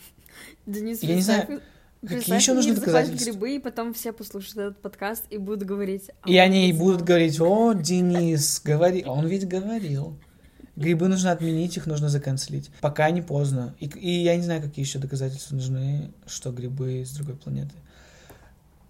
[0.65, 1.61] Денис, я не знаю...
[2.01, 3.31] Какие еще нужны доказательства?
[3.31, 6.09] грибы, и потом все послушают этот подкаст и будут говорить...
[6.21, 9.05] А и они будут говорить, о, Денис, говори...
[9.05, 10.17] Он ведь говорил.
[10.75, 12.71] Грибы нужно отменить, их нужно заканцелить.
[12.81, 13.75] Пока не поздно.
[13.79, 17.75] И, и я не знаю, какие еще доказательства нужны, что грибы с другой планеты.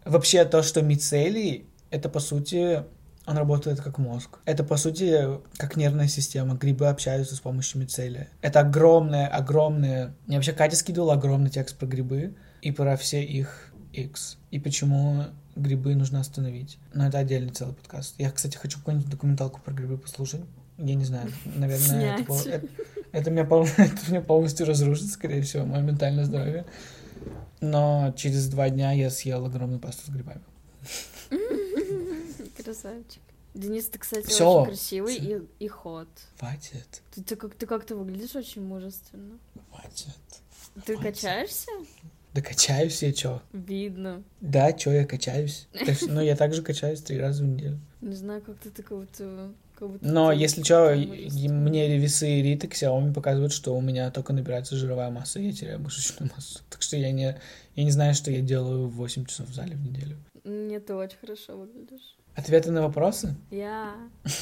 [0.05, 2.83] Вообще то, что мицелий, это по сути
[3.25, 4.39] он работает как мозг.
[4.45, 6.55] Это, по сути, как нервная система.
[6.55, 8.29] Грибы общаются с помощью мицелия.
[8.41, 10.13] Это огромное, огромное...
[10.27, 14.37] Мне вообще Катя скидывала огромный текст про грибы и про все их X.
[14.51, 16.77] И почему грибы нужно остановить.
[16.93, 18.15] Но это отдельный целый подкаст.
[18.17, 20.41] Я, кстати, хочу какую-нибудь документалку про грибы послушать.
[20.77, 22.67] Я не знаю, наверное, это, это,
[23.11, 23.43] это меня
[23.77, 26.65] это меня полностью разрушит, скорее всего, мое ментальное здоровье.
[27.61, 30.41] Но через два дня я съел огромную пасту с грибами.
[32.63, 33.21] Красавчик.
[33.53, 34.61] Денис, ты, кстати, Всё.
[34.61, 36.07] очень красивый и, и ход.
[36.39, 39.37] Хватит, Ты, ты, как, ты как-то выглядишь очень мужественно.
[39.71, 40.07] хватит.
[40.85, 41.15] Ты Хватит.
[41.21, 41.71] качаешься?
[42.33, 43.41] Да качаюсь я, чё?
[43.53, 44.23] Видно.
[44.41, 45.67] Да, чё, я качаюсь.
[45.71, 47.79] Что, Ну, я также качаюсь три раза в неделю.
[48.01, 49.11] Не знаю, как-то ты как
[49.87, 51.47] будто Но если мужественный.
[51.49, 55.79] мне весы Риты Xiaomi показывают, что у меня только набирается жировая масса, и я теряю
[55.79, 56.59] мышечную массу.
[56.69, 57.37] Так что я не,
[57.75, 60.17] я не знаю, что я делаю в 8 часов в зале в неделю.
[60.43, 62.15] Нет, ты очень хорошо выглядишь.
[62.35, 63.35] Ответы на вопросы?
[63.51, 63.95] Я...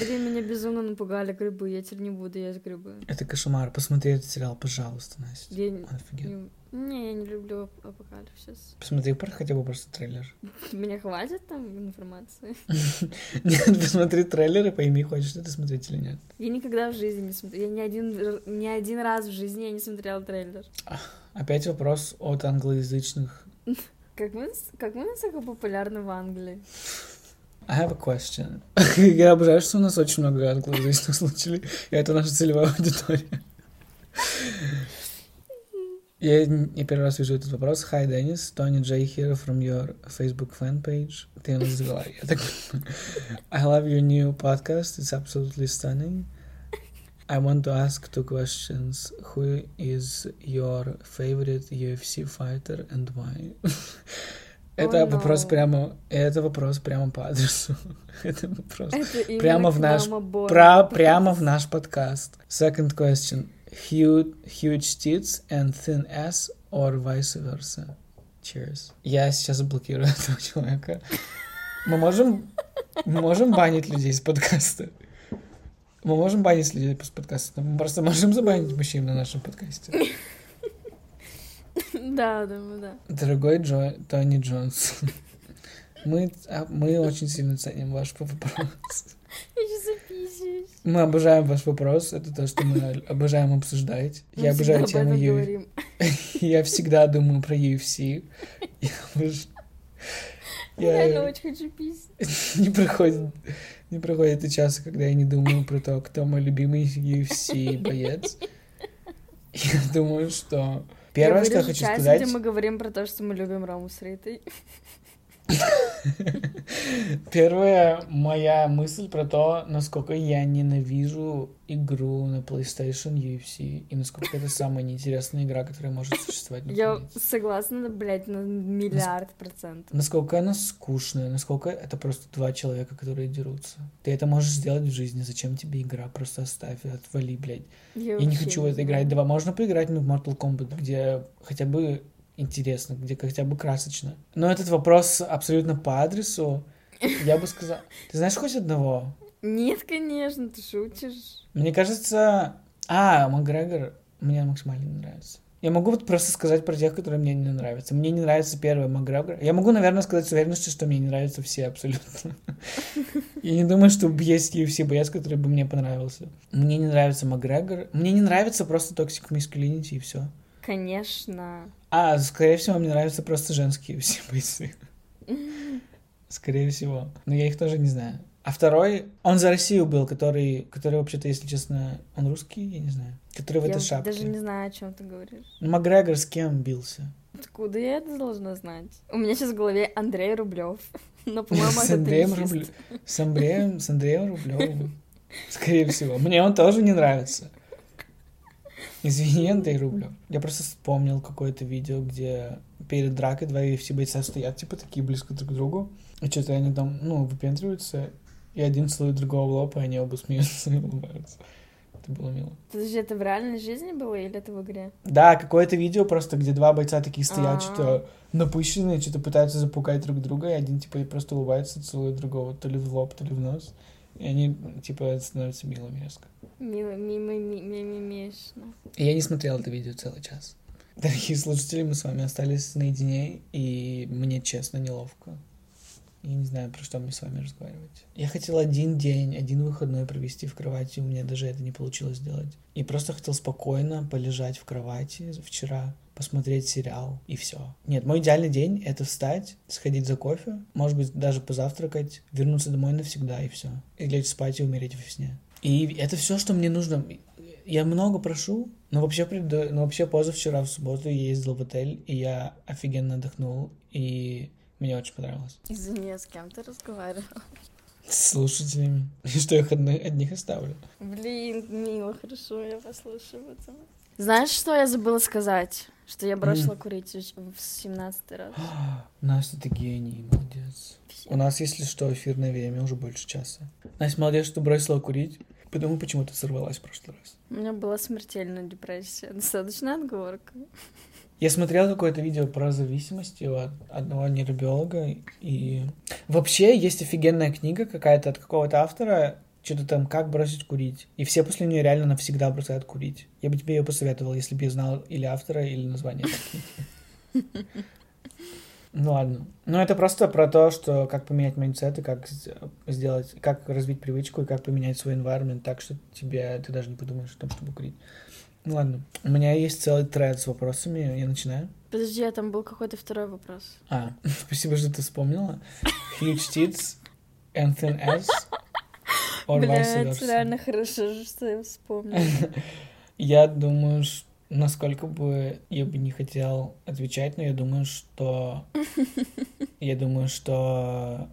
[0.00, 1.70] Блин, меня безумно напугали грибы.
[1.70, 2.96] Я теперь не буду есть грибы.
[3.06, 3.70] Это кошмар.
[3.70, 5.54] Посмотри этот сериал, пожалуйста, Настя.
[5.54, 5.68] Я...
[5.70, 6.50] Он офигенный.
[6.72, 8.76] Не, я не люблю ап- апокалипсис.
[8.78, 10.32] Посмотри про- хотя бы просто трейлер.
[10.72, 12.54] Меня хватит там информации?
[13.44, 16.18] Нет, посмотри трейлер и пойми, хочешь ты смотреть или нет.
[16.38, 17.64] Я никогда в жизни не смотрела.
[17.64, 20.64] Я ни один, ни один раз в жизни я не смотрела трейлер.
[21.34, 23.44] Опять вопрос от англоязычных.
[24.16, 26.60] Как мы, как мы настолько популярны в Англии?
[27.66, 28.60] I have a question.
[28.96, 33.42] Я обожаю, что у нас очень много англоязычных слушателей, и это наша целевая аудитория.
[36.20, 37.86] Я, я первый раз вижу этот вопрос.
[37.90, 38.52] Hi, Dennis.
[38.54, 41.26] Tony J here from your Facebook fan page.
[41.42, 42.04] Ты его завела.
[42.04, 42.38] Я так.
[43.50, 44.98] I love your new podcast.
[44.98, 46.26] It's absolutely stunning.
[47.26, 49.12] I want to ask two questions.
[49.32, 53.54] Who is your favorite UFC fighter and why?
[54.76, 55.48] Это Oh, вопрос no.
[55.48, 55.96] прямо...
[56.10, 57.76] Это вопрос прямо по адресу.
[58.22, 58.92] Это вопрос...
[58.92, 60.08] Это Прямо в наш-.
[60.48, 62.38] Про, прямо в наш подкаст.
[62.48, 63.48] Second question.
[63.72, 67.96] Huge, huge tits and thin ass or vice versa?
[68.42, 68.92] Cheers.
[69.04, 71.00] Я сейчас заблокирую этого человека.
[71.86, 72.50] Мы можем,
[73.04, 74.90] мы можем банить людей с подкаста.
[76.02, 77.60] Мы можем банить людей с подкаста.
[77.60, 79.92] Мы просто можем забанить мужчин на нашем подкасте.
[81.92, 82.94] Да, думаю, да.
[83.08, 85.00] Дорогой Джо, Тони Джонс,
[86.04, 89.16] мы, а, мы очень сильно ценим ваш вопрос.
[89.56, 89.99] Я сейчас
[90.84, 92.12] Мы обожаем ваш вопрос.
[92.12, 94.24] Это то, что мы обожаем обсуждать.
[94.34, 95.66] Мы Я обожаю об тему UFC.
[96.40, 98.24] Я всегда думаю про UFC.
[98.80, 99.48] Я обож-
[100.76, 101.22] Я реально Я...
[101.24, 102.56] очень хочу писать.
[102.56, 103.34] Не проходит,
[103.90, 108.38] не проходит и часа, когда я не думаю про то, кто мой любимый UFC боец.
[109.52, 113.34] Я думаю, что первое, что я хочу сказать, где мы говорим про то, что мы
[113.34, 114.40] любим Рому с Ритой.
[117.32, 124.48] первая моя мысль про то, насколько я ненавижу игру на PlayStation UFC и насколько это
[124.48, 129.92] самая неинтересная игра, которая может существовать Я согласна, блядь, на миллиард процентов.
[129.92, 133.78] Насколько она скучная, насколько это просто два человека, которые дерутся.
[134.02, 136.08] Ты это можешь сделать в жизни, зачем тебе игра?
[136.08, 137.62] Просто оставь, отвали, блядь.
[137.94, 139.08] Я не вообще хочу в это играть.
[139.08, 142.02] Давай, можно поиграть ну, в Mortal Kombat, где хотя бы
[142.40, 144.16] интересно, где хотя бы красочно.
[144.34, 146.64] Но этот вопрос абсолютно по адресу.
[147.24, 147.78] Я бы сказал...
[148.10, 149.14] Ты знаешь хоть одного?
[149.42, 151.46] Нет, конечно, ты шутишь.
[151.54, 152.56] Мне кажется...
[152.88, 155.38] А, Макгрегор мне максимально не нравится.
[155.62, 157.94] Я могу вот просто сказать про тех, которые мне не нравятся.
[157.94, 159.38] Мне не нравится первый Макгрегор.
[159.42, 162.34] Я могу, наверное, сказать с уверенностью, что мне не нравятся все абсолютно.
[163.42, 166.28] Я не думаю, что есть UFC боец, который бы мне понравился.
[166.50, 167.88] Мне не нравится Макгрегор.
[167.92, 170.28] Мне не нравится просто Toxic Masculinity и все.
[170.70, 171.68] Конечно.
[171.90, 174.72] А, скорее всего, мне нравятся просто женские все бойцы.
[176.28, 177.08] Скорее всего.
[177.26, 178.20] Но я их тоже не знаю.
[178.44, 182.90] А второй, он за Россию был, который, который вообще-то, если честно, он русский, я не
[182.90, 183.18] знаю.
[183.36, 184.12] Который в Я этой шапке.
[184.12, 185.44] даже не знаю, о чем ты говоришь.
[185.58, 187.02] Ну, Макгрегор с кем бился?
[187.36, 188.92] Откуда я это должна знать?
[189.10, 190.78] У меня сейчас в голове Андрей Рублев.
[191.26, 192.52] Но, по-моему, С это Андреем, теннисист.
[192.90, 195.00] Рубле- с Андреем, с Андреем Рублевым.
[195.48, 196.16] Скорее всего.
[196.18, 197.50] Мне он тоже не нравится.
[199.02, 200.10] Извини, Андрей Рублев.
[200.28, 202.58] Я просто вспомнил какое-то видео, где
[202.88, 205.90] перед дракой два UFC бойца стоят, типа, такие близко друг к другу.
[206.20, 208.10] И что-то они там, ну, выпендриваются,
[208.54, 211.38] и один целует другого в лоб, и они оба смеются и улыбаются.
[212.02, 212.52] Это было мило.
[212.72, 214.90] Подожди, это в реальной жизни было или это в игре?
[215.04, 217.60] Да, какое-то видео просто, где два бойца такие стоят, А.
[217.60, 222.68] что-то напыщенные, что-то пытаются запугать друг друга, и один, типа, просто улыбается, целует другого то
[222.68, 223.74] ли в лоб, то ли в нос.
[224.18, 226.26] И они, типа, становятся милыми резко.
[226.60, 228.74] Мимимишно.
[228.96, 230.56] Я не смотрел это видео целый час.
[230.94, 235.38] Дорогие слушатели, мы с вами остались наедине, и мне честно неловко.
[236.22, 238.04] Я не знаю, про что мне с вами разговаривать.
[238.14, 242.18] Я хотел один день, один выходной провести в кровати, у меня даже это не получилось
[242.18, 242.52] сделать.
[242.74, 247.74] И просто хотел спокойно полежать в кровати вчера, посмотреть сериал и все.
[247.86, 252.92] Нет, мой идеальный день— это встать, сходить за кофе, может быть, даже позавтракать, вернуться домой
[252.92, 253.70] навсегда и все.
[253.96, 255.38] И лечь спать и умереть во сне.
[255.62, 257.04] И это все, что мне нужно.
[257.66, 259.72] Я много прошу, но вообще, пред...
[259.72, 264.96] но вообще позавчера в субботу я ездил в отель, и я офигенно отдохнул, и мне
[264.96, 265.58] очень понравилось.
[265.68, 267.24] Извини, а с кем ты разговаривал?
[268.08, 269.08] С слушателями.
[269.22, 270.74] И что я их одних, одних оставлю.
[270.98, 273.76] Блин, мило, хорошо, я послушаю потом.
[274.16, 275.88] Знаешь, что я забыла сказать?
[276.06, 276.78] Что я бросила mm.
[276.78, 278.54] курить в 17 раз.
[279.20, 280.98] Настя, ты гений, молодец.
[281.08, 281.32] Всем.
[281.32, 283.70] У нас, если что, эфирное время уже больше часа.
[283.98, 285.38] Настя, молодец, что бросила курить.
[285.70, 287.36] Потому почему ты сорвалась в прошлый раз.
[287.50, 289.32] У меня была смертельная депрессия.
[289.32, 290.52] Достаточно отговорка.
[291.38, 295.84] Я смотрел какое-то видео про зависимости от одного нейробиолога, и
[296.28, 301.06] вообще есть офигенная книга какая-то от какого-то автора, что-то там «Как бросить курить».
[301.16, 303.26] И все после нее реально навсегда бросают курить.
[303.40, 306.60] Я бы тебе ее посоветовал, если бы я знал или автора, или название этой
[307.32, 307.46] книги.
[308.92, 309.46] Ну ладно.
[309.66, 312.28] Ну это просто про то, что как поменять mindset и как
[312.86, 316.96] сделать, как развить привычку и как поменять свой environment так, что тебе, ты даже не
[316.96, 317.94] подумаешь о том, чтобы курить.
[318.64, 319.00] Ну ладно.
[319.22, 321.18] У меня есть целый тред с вопросами.
[321.18, 321.68] Я начинаю.
[321.90, 323.78] Подожди, а там был какой-то второй вопрос.
[323.88, 324.10] А,
[324.46, 325.60] спасибо, что ты вспомнила.
[326.20, 326.96] Huge tits
[327.54, 328.26] and thin ass.
[329.46, 332.20] Блядь, реально хорошо, что я вспомнила.
[333.18, 338.66] Я думаю, что насколько бы я бы не хотел отвечать, но я думаю, что...
[339.80, 341.26] Я думаю, что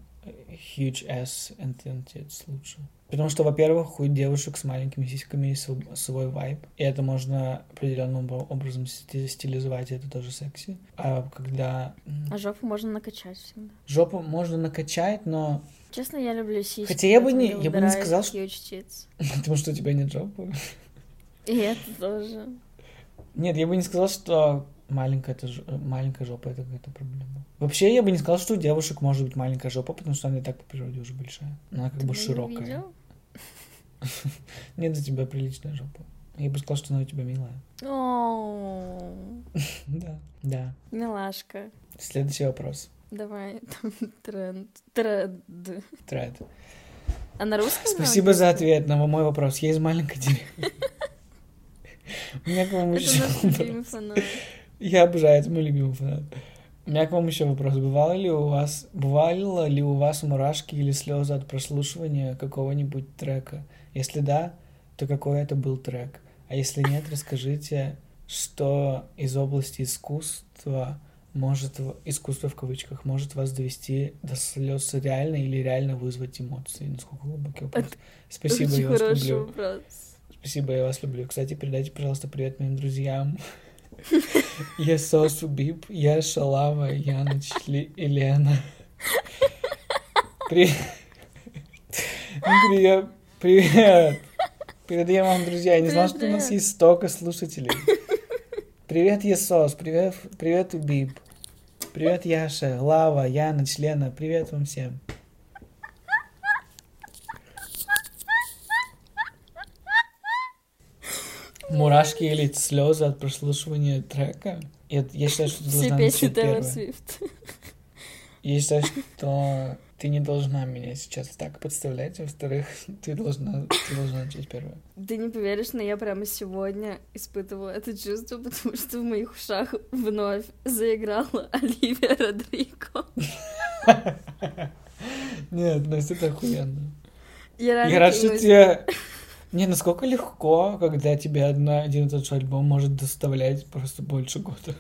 [0.78, 2.78] huge ass and thin tits лучше.
[3.10, 8.30] Потому что, во-первых, у девушек с маленькими сиськами есть свой вайб, и это можно определенным
[8.32, 10.78] образом стилизовать, и это тоже секси.
[10.98, 11.96] А когда...
[12.32, 13.70] А жопу можно накачать всегда.
[13.86, 15.62] Жопу можно накачать, но...
[15.92, 16.86] Честно, я люблю сиськи.
[16.86, 18.38] Хотя я бы не, я бы не сказал, что...
[19.38, 20.52] Потому что у тебя нет жопы.
[21.46, 22.48] И это тоже.
[23.38, 27.46] Нет, я бы не сказал, что маленькая, это, маленькая жопа это какая-то проблема.
[27.60, 30.40] Вообще, я бы не сказал, что у девушек может быть маленькая жопа, потому что она
[30.40, 31.58] и так по природе уже большая.
[31.72, 32.84] Она как Ты бы широкая.
[34.78, 36.02] Нет, за тебя приличная жопа.
[36.38, 37.54] Я бы сказал, что она у тебя милая.
[39.88, 40.74] Да, да.
[40.92, 41.70] Милашка.
[42.00, 42.90] Следующий вопрос.
[43.12, 44.70] Давай, там тренд.
[44.94, 45.32] Тред.
[46.06, 46.36] Тред.
[47.40, 47.86] А на русском?
[47.86, 49.60] Спасибо за ответ на мой вопрос.
[49.60, 50.44] Я из маленькой деревни.
[52.46, 53.24] У меня к вам еще.
[54.80, 56.24] Я обожаю, это мой любимый фанат.
[56.86, 57.76] У меня к вам еще вопрос.
[57.76, 63.66] Бывало ли у вас, бывало ли у вас мурашки или слезы от прослушивания какого-нибудь трека?
[63.94, 64.54] Если да,
[64.96, 66.22] то какой это был трек?
[66.48, 67.98] А если нет, расскажите,
[68.28, 71.00] что из области искусства
[71.34, 76.86] может, искусство в кавычках, может вас довести до слез реально или реально вызвать эмоции?
[76.86, 77.86] Насколько глубокий вопрос.
[77.86, 77.96] Это
[78.30, 79.46] Спасибо, я вас люблю.
[79.46, 80.07] Вопрос.
[80.48, 81.28] Спасибо, я вас люблю.
[81.28, 83.38] Кстати, передайте, пожалуйста, привет моим друзьям.
[84.78, 88.56] Я Сосу Бип, я Шалава, Яныч, Елена.
[90.50, 90.78] Привет.
[93.42, 94.22] Привет.
[94.88, 95.76] Передаем вам, друзья.
[95.76, 97.72] Я не знал, что у нас есть столько слушателей.
[98.88, 99.74] Привет, Есос.
[99.74, 101.20] Привет, привет, Бип.
[101.94, 104.12] Привет, Яша, Лава, Яна, Лена.
[104.12, 105.02] Привет вам всем.
[111.78, 114.60] Мурашки или слезы от прослушивания трека.
[114.90, 117.20] Я, я считаю, что ты должна Все песни Тейлор Свифт.
[118.44, 122.68] Я считаю, что ты не должна меня сейчас так подставлять, во-вторых,
[123.02, 124.78] ты должна, ты должна начать первое.
[125.08, 129.74] Ты не поверишь, но я прямо сегодня испытывала это чувство, потому что в моих ушах
[129.92, 133.06] вновь заиграла Оливия Родриго.
[135.52, 136.92] Нет, Настя, это охуенно.
[137.58, 138.86] Я, я рад, что тебе
[139.52, 144.40] не, насколько легко, когда тебе одна, один и тот же альбом может доставлять просто больше
[144.40, 144.76] года.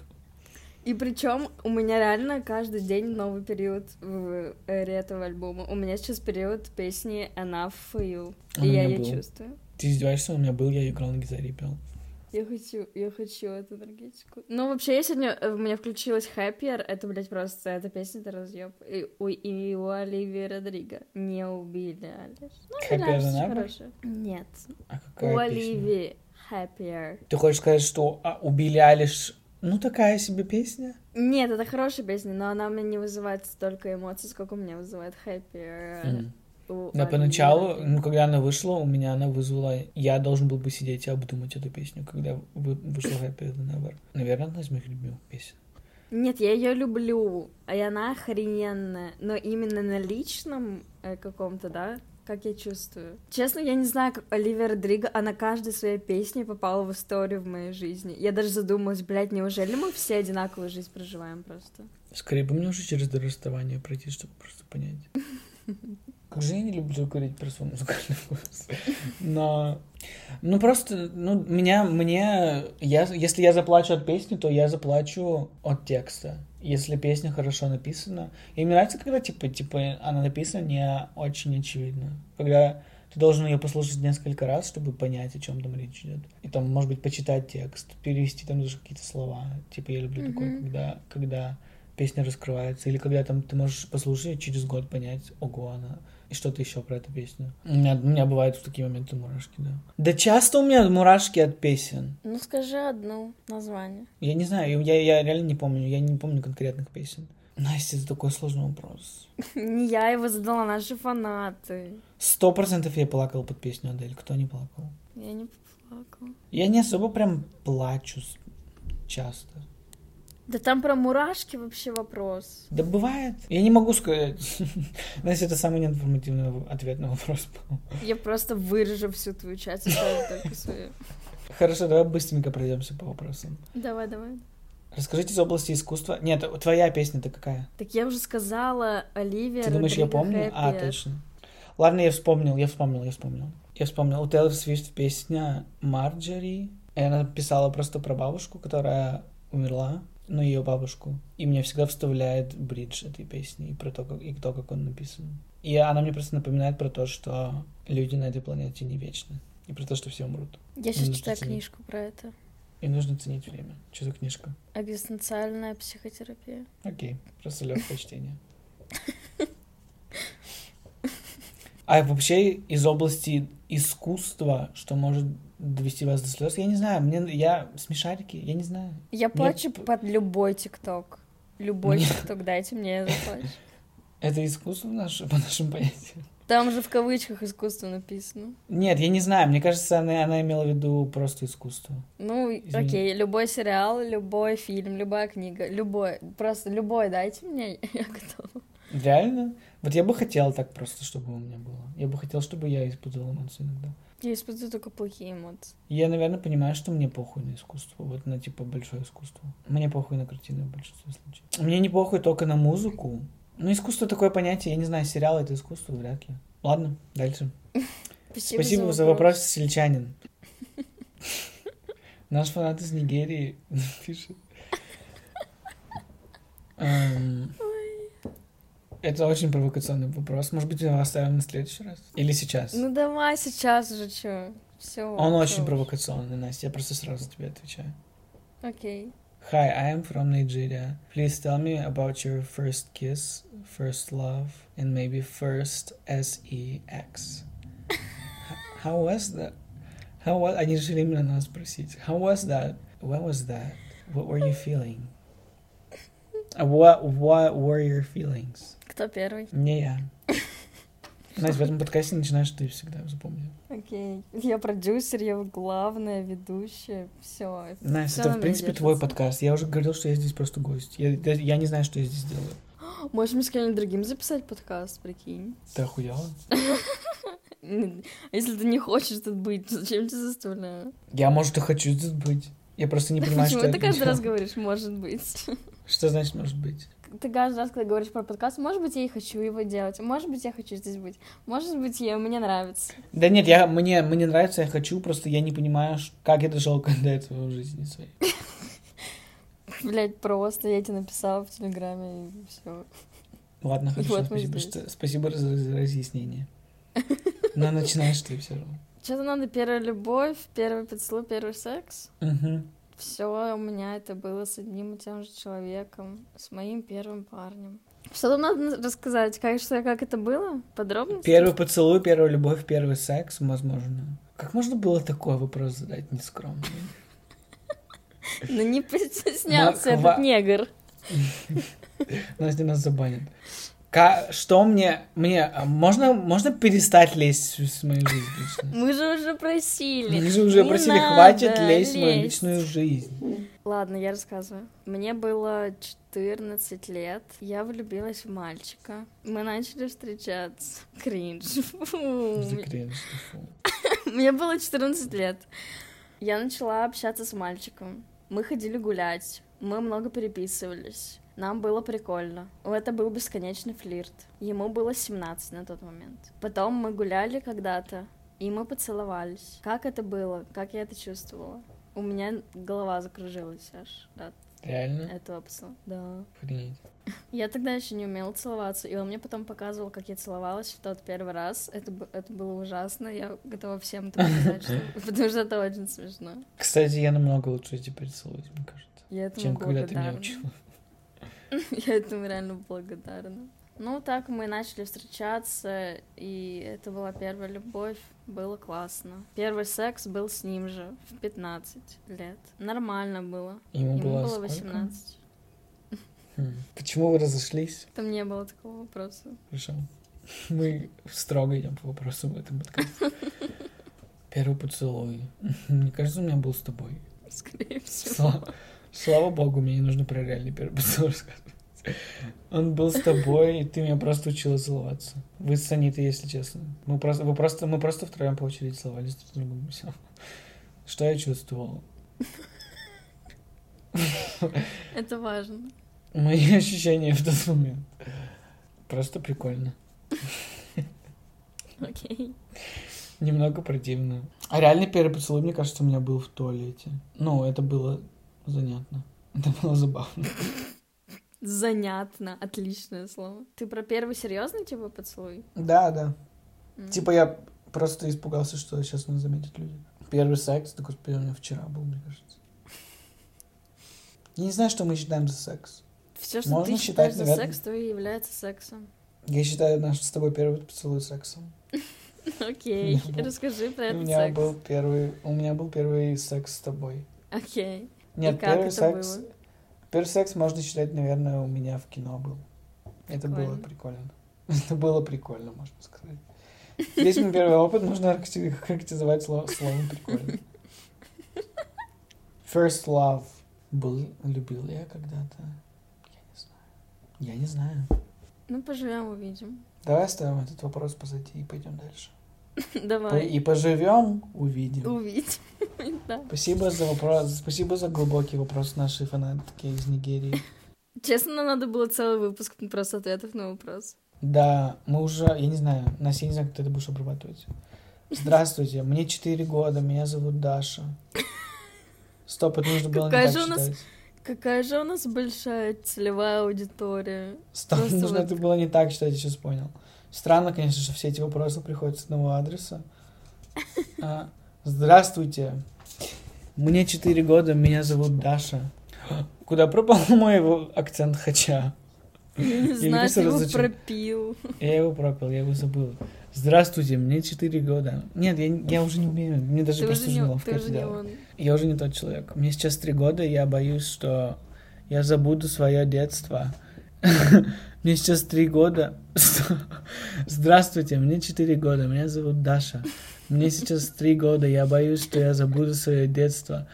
[0.84, 5.65] И причем у меня реально каждый день новый период в эре этого альбома.
[5.65, 8.34] У меня сейчас период песни Enough for You.
[8.61, 9.57] И я ее чувствую.
[9.78, 10.34] Ты издеваешься?
[10.34, 11.78] У меня был, я играл на гитаре и пел.
[12.32, 14.43] Я хочу, я хочу эту энергетику.
[14.49, 18.73] Ну, вообще, я сегодня, у меня включилась Happier, это, блядь, просто, эта песня, это разъеб.
[18.88, 21.01] И, у, и у Оливии Родриго.
[21.13, 22.51] Не убили Алиш.
[22.69, 23.91] Ну, Happier the хорошая.
[24.03, 24.47] Нет.
[24.89, 26.17] А какая У Оливии
[26.51, 27.19] Happier.
[27.30, 30.95] Ты хочешь сказать, что а, убили Алиш ну, такая себе песня.
[31.15, 35.15] Нет, это хорошая песня, но она мне не вызывает столько эмоций, сколько у меня вызывает
[35.25, 36.05] Happier.
[36.05, 36.30] Mm.
[36.68, 39.80] Да, поначалу, ну, когда она вышла, у меня она вызвала...
[39.95, 43.95] Я должен был бы сидеть и обдумать эту песню, когда вышла Happy Than Ever.
[44.13, 45.55] Наверное, одна из моих любимых песен.
[46.09, 52.45] Нет, я ее люблю, и она охрененная, но именно на личном э, каком-то, да, как
[52.45, 53.18] я чувствую.
[53.30, 57.47] Честно, я не знаю, как Оливия Родриго, она каждой своей песней попала в историю в
[57.47, 58.15] моей жизни.
[58.18, 61.84] Я даже задумалась, блядь, неужели мы все одинаковую жизнь проживаем просто?
[62.13, 64.97] Скорее бы мне уже через расставание пройти, чтобы просто понять.
[66.30, 68.67] Как же я не люблю говорить про свой музыкальный вкус.
[69.21, 69.80] Но,
[70.41, 75.86] ну просто, ну, меня, мне, я, если я заплачу от песни, то я заплачу от
[75.86, 76.38] текста.
[76.61, 78.30] Если песня хорошо написана.
[78.55, 82.11] И мне нравится, когда, типа, типа, она написана не очень очевидно.
[82.36, 86.19] Когда ты должен ее послушать несколько раз, чтобы понять, о чем там речь идет.
[86.43, 89.45] И там, может быть, почитать текст, перевести там даже какие-то слова.
[89.69, 90.34] Типа, я люблю mm-hmm.
[90.34, 91.57] такое, когда, когда
[91.95, 95.99] песня раскрывается, или когда там ты можешь послушать через год понять, ого, она
[96.30, 97.53] и что-то еще про эту песню.
[97.65, 99.71] У меня, у меня бывают в такие моменты мурашки, да.
[99.97, 102.17] Да часто у меня мурашки от песен.
[102.23, 104.05] Ну скажи одну название.
[104.19, 107.28] Я не знаю, я, я реально не помню, я не помню конкретных песен.
[107.57, 109.28] Настя, это такой сложный вопрос.
[109.55, 111.93] Не я его задала, наши фанаты.
[112.19, 114.13] Сто процентов я плакал под песню Адель.
[114.13, 114.91] Кто не плакал?
[115.15, 115.47] Я не
[115.89, 116.28] плакал.
[116.51, 118.21] Я не особо прям плачу
[119.07, 119.49] часто.
[120.48, 122.68] Да там про мурашки вообще вопрос.
[122.70, 123.36] Да бывает.
[123.50, 124.39] Я не могу сказать.
[125.22, 127.78] Знаете, это самый неинформативный ответ на вопрос был.
[128.02, 129.86] Я просто вырежу всю твою часть,
[130.30, 130.89] только свою.
[131.58, 133.58] Хорошо, давай быстренько пройдемся по вопросам.
[133.74, 134.39] Давай, давай.
[134.95, 136.18] Расскажите из области искусства.
[136.22, 137.70] Нет, твоя песня-то какая?
[137.78, 140.45] Так я уже сказала, Оливия Ты думаешь, я помню?
[140.45, 140.54] Хэппи.
[140.56, 141.22] А, точно.
[141.78, 143.52] Ладно, я вспомнил, я вспомнил, я вспомнил.
[143.76, 144.22] Я вспомнил.
[144.22, 146.70] У Тейлор Свифт песня Марджери.
[146.95, 151.19] И она писала просто про бабушку, которая умерла ну, ее бабушку.
[151.38, 154.86] И мне всегда вставляет бридж этой песни и про то, как, и то, как он
[154.86, 155.25] написан.
[155.63, 159.39] И она мне просто напоминает про то, что люди на этой планете не вечны.
[159.67, 160.59] И про то, что все умрут.
[160.75, 161.51] Я сейчас читаю ценить.
[161.51, 162.32] книжку про это.
[162.80, 163.75] И нужно ценить время.
[163.91, 164.53] Что за книжка?
[164.75, 166.65] Экзистенциальная психотерапия.
[166.84, 168.38] Окей, просто легкое чтение.
[171.86, 175.25] А вообще из области искусства, что может
[175.60, 176.58] довести вас до слез.
[176.58, 178.93] Я не знаю, мне я смешарики, я не знаю.
[179.12, 179.86] Я плачу мне...
[179.86, 181.20] под любой ТикТок.
[181.58, 183.47] Любой ТикТок, дайте мне, я заплачу.
[184.20, 186.24] Это искусство наше, по нашим понятиям.
[186.47, 188.53] Там же в кавычках искусство написано.
[188.70, 191.93] Нет, я не знаю, мне кажется, она, она имела в виду просто искусство.
[192.20, 192.88] Ну, Извини.
[192.88, 198.64] окей, любой сериал, любой фильм, любая книга, любой, просто любой дайте мне, я готова.
[198.93, 199.55] Реально?
[199.82, 201.91] Вот я бы хотел так просто, чтобы у меня было.
[201.95, 203.89] Я бы хотел, чтобы я испытывал эмоции иногда.
[204.21, 205.75] Я испытываю только плохие эмоции.
[205.89, 209.41] Я, наверное, понимаю, что мне похуй на искусство, вот на, типа, большое искусство.
[209.67, 211.45] Мне похуй на картины в большинстве случаев.
[211.59, 213.21] Мне не похуй только на музыку.
[213.57, 216.36] Ну, искусство такое понятие, я не знаю, сериал это искусство, вряд ли.
[216.63, 217.51] Ладно, дальше.
[218.32, 220.13] Спасибо, Спасибо за вопрос, вопрос сельчанин.
[222.30, 223.55] Наш фанат из Нигерии
[224.05, 224.36] пишет.
[229.02, 230.52] Это очень провокационный вопрос.
[230.52, 232.00] Может быть, его оставим на следующий раз?
[232.16, 232.74] Или сейчас?
[232.74, 234.54] Ну давай сейчас уже, что?
[234.80, 235.04] Все.
[235.04, 236.68] Он очень провокационный, Настя.
[236.68, 237.93] Я просто сразу тебе отвечаю.
[238.62, 239.06] Окей.
[239.08, 239.14] Okay.
[239.50, 240.98] Hi, I am from Nigeria.
[241.14, 247.43] Please tell me about your first kiss, first love, and maybe first S-E-X.
[248.84, 249.54] How was that?
[250.26, 250.58] How was...
[250.58, 251.98] Они решили именно нас спросить.
[252.06, 252.76] How was that?
[253.00, 253.74] What was that?
[254.14, 255.08] What were you feeling?
[256.58, 258.76] What, what were your feelings?
[258.98, 259.48] Кто первый?
[259.52, 260.00] Не я.
[261.38, 263.52] Настя, в этом подкасте начинаешь ты всегда, запомни.
[263.70, 264.24] Окей.
[264.34, 267.78] Я продюсер, я главная, ведущая, все.
[267.82, 269.43] Настя, это, в принципе, твой подкаст.
[269.43, 270.95] Я уже говорил, что я здесь просто гость.
[270.98, 272.50] Я, я не знаю, что я здесь делаю.
[273.14, 275.54] Можем с кем-нибудь другим записать подкаст, прикинь.
[275.76, 276.26] Ты охуела?
[277.62, 280.91] Если ты не хочешь тут быть, зачем тебя заставляю?
[281.14, 282.50] Я, может, и хочу тут быть.
[282.78, 285.45] Я просто не понимаю, что Почему ты каждый раз говоришь «может быть»?
[285.86, 286.88] Что значит «может быть»?
[287.20, 290.30] Ты каждый раз, когда говоришь про подкаст, может быть, я и хочу его делать, может
[290.30, 292.93] быть, я хочу здесь быть, может быть, я, мне нравится.
[293.12, 296.84] Да нет, я, мне, мне нравится, я хочу, просто я не понимаю, как я дошел
[297.03, 298.12] до этого в жизни своей.
[299.84, 302.86] Блять, просто я тебе написала в Телеграме, и все.
[303.64, 306.47] Ладно, хорошо, спасибо, что, спасибо за, за разъяснение.
[307.55, 308.74] Но начинаешь ты все равно.
[309.03, 312.10] Что-то надо первая любовь, первый поцелуй, первый секс.
[312.22, 312.62] Угу.
[312.98, 317.80] Все у меня это было с одним и тем же человеком, с моим первым парнем.
[318.12, 319.38] Что там надо рассказать?
[319.39, 320.62] Как, что, как это было?
[320.76, 321.22] Подробно?
[321.22, 324.18] Первый поцелуй, первая любовь, первый секс, возможно.
[324.36, 326.64] Как можно было такой вопрос задать нескромный?
[328.50, 330.68] Ну не постеснялся этот негр.
[332.39, 333.22] Настя нас забанит.
[334.32, 335.02] Что мне...
[335.16, 335.45] Мне...
[335.45, 338.26] а Можно, можно перестать лезть в мою жизнь?
[338.74, 340.20] Мы же уже просили.
[340.20, 343.48] Мы же уже Не просили, хватит лезть в мою личную жизнь.
[343.66, 344.68] Ладно, я рассказываю.
[344.86, 345.72] Мне было
[346.12, 347.24] 14 лет.
[347.41, 349.06] Я влюбилась в мальчика.
[349.24, 350.82] Мы начали встречаться.
[351.04, 351.45] Кринж.
[351.45, 352.43] Фу.
[352.66, 352.95] Кринж,
[353.32, 353.48] фу.
[354.06, 355.38] Мне было 14 лет.
[356.20, 358.04] Я начала общаться с мальчиком.
[358.30, 359.41] Мы ходили гулять.
[359.60, 361.20] Мы много переписывались.
[361.38, 362.48] Нам было прикольно.
[362.64, 364.12] Это был бесконечный флирт.
[364.40, 366.20] Ему было 17 на тот момент.
[366.42, 368.06] Потом мы гуляли когда-то,
[368.40, 369.60] и мы поцеловались.
[369.64, 370.46] Как это было?
[370.52, 371.62] Как я это чувствовала?
[371.94, 374.34] У меня голова закружилась аж от
[374.64, 375.04] Реально?
[375.04, 375.68] этого пса.
[375.86, 376.24] Да.
[376.42, 376.74] Охренеть.
[377.32, 380.80] Я тогда еще не умела целоваться, и он мне потом показывал, как я целовалась в
[380.80, 381.70] тот первый раз.
[381.72, 383.08] Это, это было ужасно.
[383.08, 386.32] Я готова всем это показать, что- потому что это очень смешно.
[386.58, 390.20] Кстати, я намного лучше теперь целуюсь, мне кажется, Я этому чем когда ты меня благодарна.
[390.20, 390.52] учила.
[391.72, 393.50] Я этому реально благодарна.
[393.80, 397.98] Ну, так мы начали встречаться, и это была первая любовь.
[398.26, 399.24] Было классно.
[399.36, 401.78] Первый секс был с ним же в 15
[402.08, 402.38] лет.
[402.58, 403.60] Нормально было.
[403.74, 404.66] Ему, Ему было, было сколько?
[404.66, 405.18] 18.
[406.38, 406.54] Хм.
[406.76, 407.88] Почему вы разошлись?
[407.93, 409.36] Там не было такого вопроса.
[409.50, 409.74] Хорошо.
[410.50, 413.12] Мы строго идем по вопросу в этом подкасте.
[414.32, 415.22] Первый поцелуй.
[415.68, 416.91] Мне кажется, у меня был с тобой.
[417.30, 418.43] Скорее всего.
[419.04, 421.54] Слава, богу, мне не нужно про реальный первый поцелуй рассказывать.
[422.50, 425.18] Он был с тобой, и ты меня просто учила целоваться.
[425.38, 426.62] Вы с Анитой, если честно.
[426.88, 429.68] Мы просто, вы просто, мы просто втроем по очереди целовались друг с другом.
[429.68, 429.93] и всё.
[430.88, 431.84] Что я чувствовал?
[434.95, 435.70] Это важно.
[436.16, 437.86] Мои ощущения в тот момент.
[438.88, 439.76] Просто прикольно.
[441.80, 442.34] Окей.
[443.20, 444.24] Немного противно.
[444.50, 446.89] А реальный первый поцелуй, мне кажется, у меня был в туалете.
[447.20, 448.02] Ну, это было
[448.52, 449.04] занятно.
[449.34, 450.26] Это было забавно.
[451.41, 452.38] Занятно.
[452.41, 453.45] Отличное слово.
[453.56, 455.45] Ты про первый серьезный типа поцелуй?
[455.56, 456.14] Да, да.
[456.78, 456.89] М.
[456.89, 457.39] Типа я
[457.72, 459.80] просто испугался, что сейчас нас заметят люди.
[460.10, 462.38] Первый секс, так господи, у меня вчера был, мне кажется.
[464.36, 465.84] Я не знаю, что мы считаем за секс.
[466.16, 467.45] Все, что Можно ты считаешь считать, за наверное.
[467.54, 468.88] секс, то и является сексом.
[469.28, 471.52] Я считаю наш с тобой первый поцелуй сексом.
[472.39, 473.02] Окей.
[473.06, 474.36] У меня Расскажи про У этот меня секс.
[474.36, 477.06] был первый, у меня был первый секс с тобой.
[477.30, 477.89] Окей.
[478.18, 479.18] Нет, И первый секс.
[479.18, 479.26] было?
[479.91, 482.38] Первый секс можно считать, наверное, у меня в кино был.
[483.07, 484.09] Это было Прикольно.
[484.47, 486.18] Это было прикольно, можно сказать.
[486.95, 490.38] Весь мой первый опыт можно характери- характеризовать слово- словом прикольно.
[492.53, 493.24] First love.
[493.72, 495.38] Был, любил я когда-то?
[495.39, 496.57] Я не знаю.
[497.20, 497.88] Я не знаю.
[498.47, 499.59] Ну, поживем, увидим.
[499.84, 502.09] Давай оставим этот вопрос позади и пойдем дальше.
[502.84, 503.28] Давай.
[503.28, 504.86] И поживем, увидим.
[504.86, 505.24] Увидим.
[506.08, 506.22] Да.
[506.28, 507.36] Спасибо за вопрос.
[507.36, 510.41] Спасибо за глубокий вопрос нашей фанатки из Нигерии.
[511.03, 513.95] Честно, надо было целый выпуск просто ответов на вопрос.
[514.22, 517.45] Да, мы уже, я не знаю, Настя, я не знаю, ты это будешь обрабатывать.
[518.10, 520.84] Здравствуйте, мне 4 года, меня зовут Даша.
[522.26, 523.78] Стоп, это нужно было не Какая так же у нас читать.
[524.24, 527.36] Какая же у нас большая целевая аудитория.
[527.53, 529.70] Стоп, просто нужно вот- это было не так читать, я сейчас понял.
[530.18, 532.82] Странно, конечно, что все эти вопросы приходят с одного адреса.
[534.01, 534.30] А,
[534.63, 535.53] здравствуйте,
[536.55, 538.72] мне 4 года, меня зовут Даша.
[539.45, 541.76] Куда пропал мой акцент хача?
[542.36, 544.36] Не знаю, ты его пропил.
[544.59, 545.95] Я его пропил, я его забыл.
[546.34, 548.03] Здравствуйте, мне 4 года.
[548.15, 550.70] Нет, я, я уже не умею, мне даже Ты просто уже уже не, неловко это
[550.72, 551.09] делать.
[551.38, 552.36] Я уже не тот человек.
[552.36, 554.39] Мне сейчас 3 года, и я боюсь, что
[554.89, 556.55] я забуду свое детство.
[557.84, 558.98] Мне сейчас 3 года.
[560.28, 562.84] Здравствуйте, мне 4 года, меня зовут Даша.
[563.30, 566.68] Мне сейчас 3 года, я боюсь, что я забуду свое детство.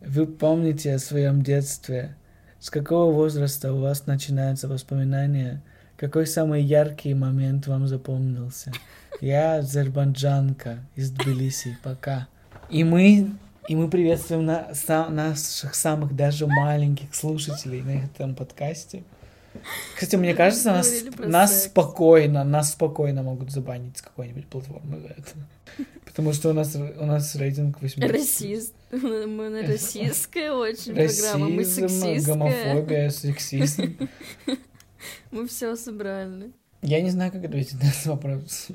[0.00, 2.16] Вы помните о своем детстве?
[2.58, 5.62] С какого возраста у вас начинаются воспоминания?
[5.96, 8.72] Какой самый яркий момент вам запомнился?
[9.20, 11.78] Я азербайджанка из Тбилиси.
[11.82, 12.26] Пока.
[12.68, 13.30] И мы,
[13.68, 19.04] и мы приветствуем на, са- наших самых даже маленьких слушателей на этом подкасте.
[19.94, 25.86] Кстати, мне кажется, нас, нас спокойно, нас спокойно могут забанить с какой-нибудь платформы за это.
[26.04, 28.10] Потому что у нас, у нас рейтинг 80.
[28.10, 28.74] Расист.
[28.90, 31.48] Мы на российская очень программа.
[31.48, 32.34] Мы Расизм, сексистская.
[32.34, 33.96] гомофобия, сексизм.
[35.30, 36.52] Мы все собрали.
[36.82, 38.68] Я не знаю, как ответить на этот вопрос.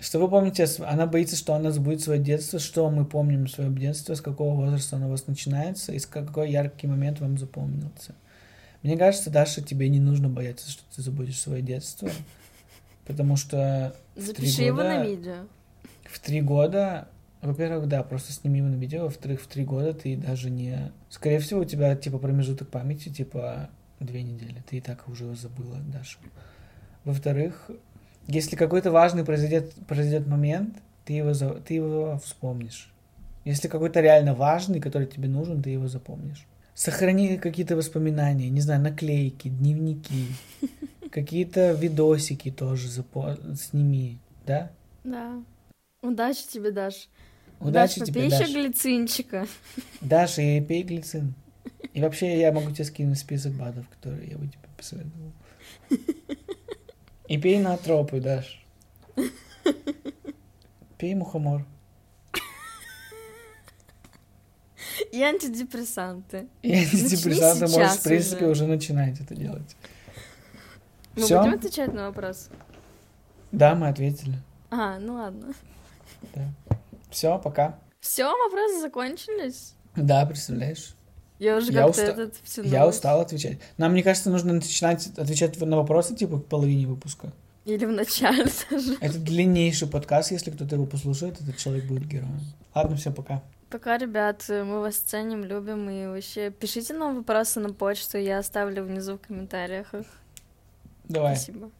[0.00, 0.66] Что вы помните?
[0.80, 2.58] Она боится, что она забудет свое детство.
[2.58, 4.14] Что мы помним свое детство?
[4.14, 5.92] С какого возраста оно у вас начинается?
[5.92, 8.14] И с какой яркий момент вам запомнился?
[8.84, 12.08] Мне кажется, Даша, тебе не нужно бояться, что ты забудешь свое детство.
[13.06, 15.34] Потому что Запиши его года- на видео.
[16.04, 17.08] в три года,
[17.42, 20.92] во-первых, да, просто сними его на видео, во-вторых, в три года ты даже не...
[21.10, 23.68] Скорее всего, у тебя, типа, промежуток памяти, типа,
[24.00, 24.62] две недели.
[24.68, 26.18] Ты и так уже его забыла, Даша.
[27.04, 27.70] Во-вторых,
[28.26, 32.90] если какой-то важный произойдет, произойдет момент, ты его, за- ты его вспомнишь.
[33.44, 36.46] Если какой-то реально важный, который тебе нужен, ты его запомнишь.
[36.74, 40.26] Сохрани какие-то воспоминания, не знаю, наклейки, дневники,
[41.10, 44.72] какие-то видосики тоже запо- сними, да?
[45.04, 45.42] Да.
[46.02, 47.08] Удачи тебе, Даш.
[47.60, 48.42] Удачи Даш, тебе, попей Даша.
[48.44, 49.46] еще глицинчика.
[50.00, 51.34] Даша, и пей глицин.
[51.94, 55.32] И вообще я могу тебе скинуть список БАДов, которые я бы тебе посоветовал.
[57.28, 58.64] И пей наотропы, Даш.
[60.98, 61.64] Пей мухомор.
[65.12, 66.46] И антидепрессанты.
[66.62, 68.66] И антидепрессанты можешь, в принципе, уже.
[68.66, 69.76] начинать это делать.
[71.16, 71.40] Мы Всё?
[71.40, 72.48] будем отвечать на вопрос?
[73.52, 74.34] Да, мы ответили.
[74.70, 75.54] А, ну ладно.
[77.10, 77.78] Все, пока.
[78.00, 79.74] Все, вопросы закончились.
[79.94, 80.94] Да, представляешь?
[81.38, 82.72] Я уже как-то уста- этот втянулась.
[82.72, 83.58] Я устал отвечать.
[83.76, 87.32] Нам, мне кажется, нужно начинать отвечать на вопросы, типа, к половине выпуска.
[87.64, 88.96] Или в начале даже.
[89.00, 92.40] Это длиннейший подкаст, если кто-то его послушает, этот человек будет героем.
[92.74, 93.42] Ладно, все, пока.
[93.74, 98.84] Пока, ребят, мы вас ценим, любим и вообще пишите нам вопросы на почту, я оставлю
[98.84, 99.92] внизу в комментариях.
[99.94, 100.06] их.
[101.08, 101.34] Давай.
[101.34, 101.72] Спасибо.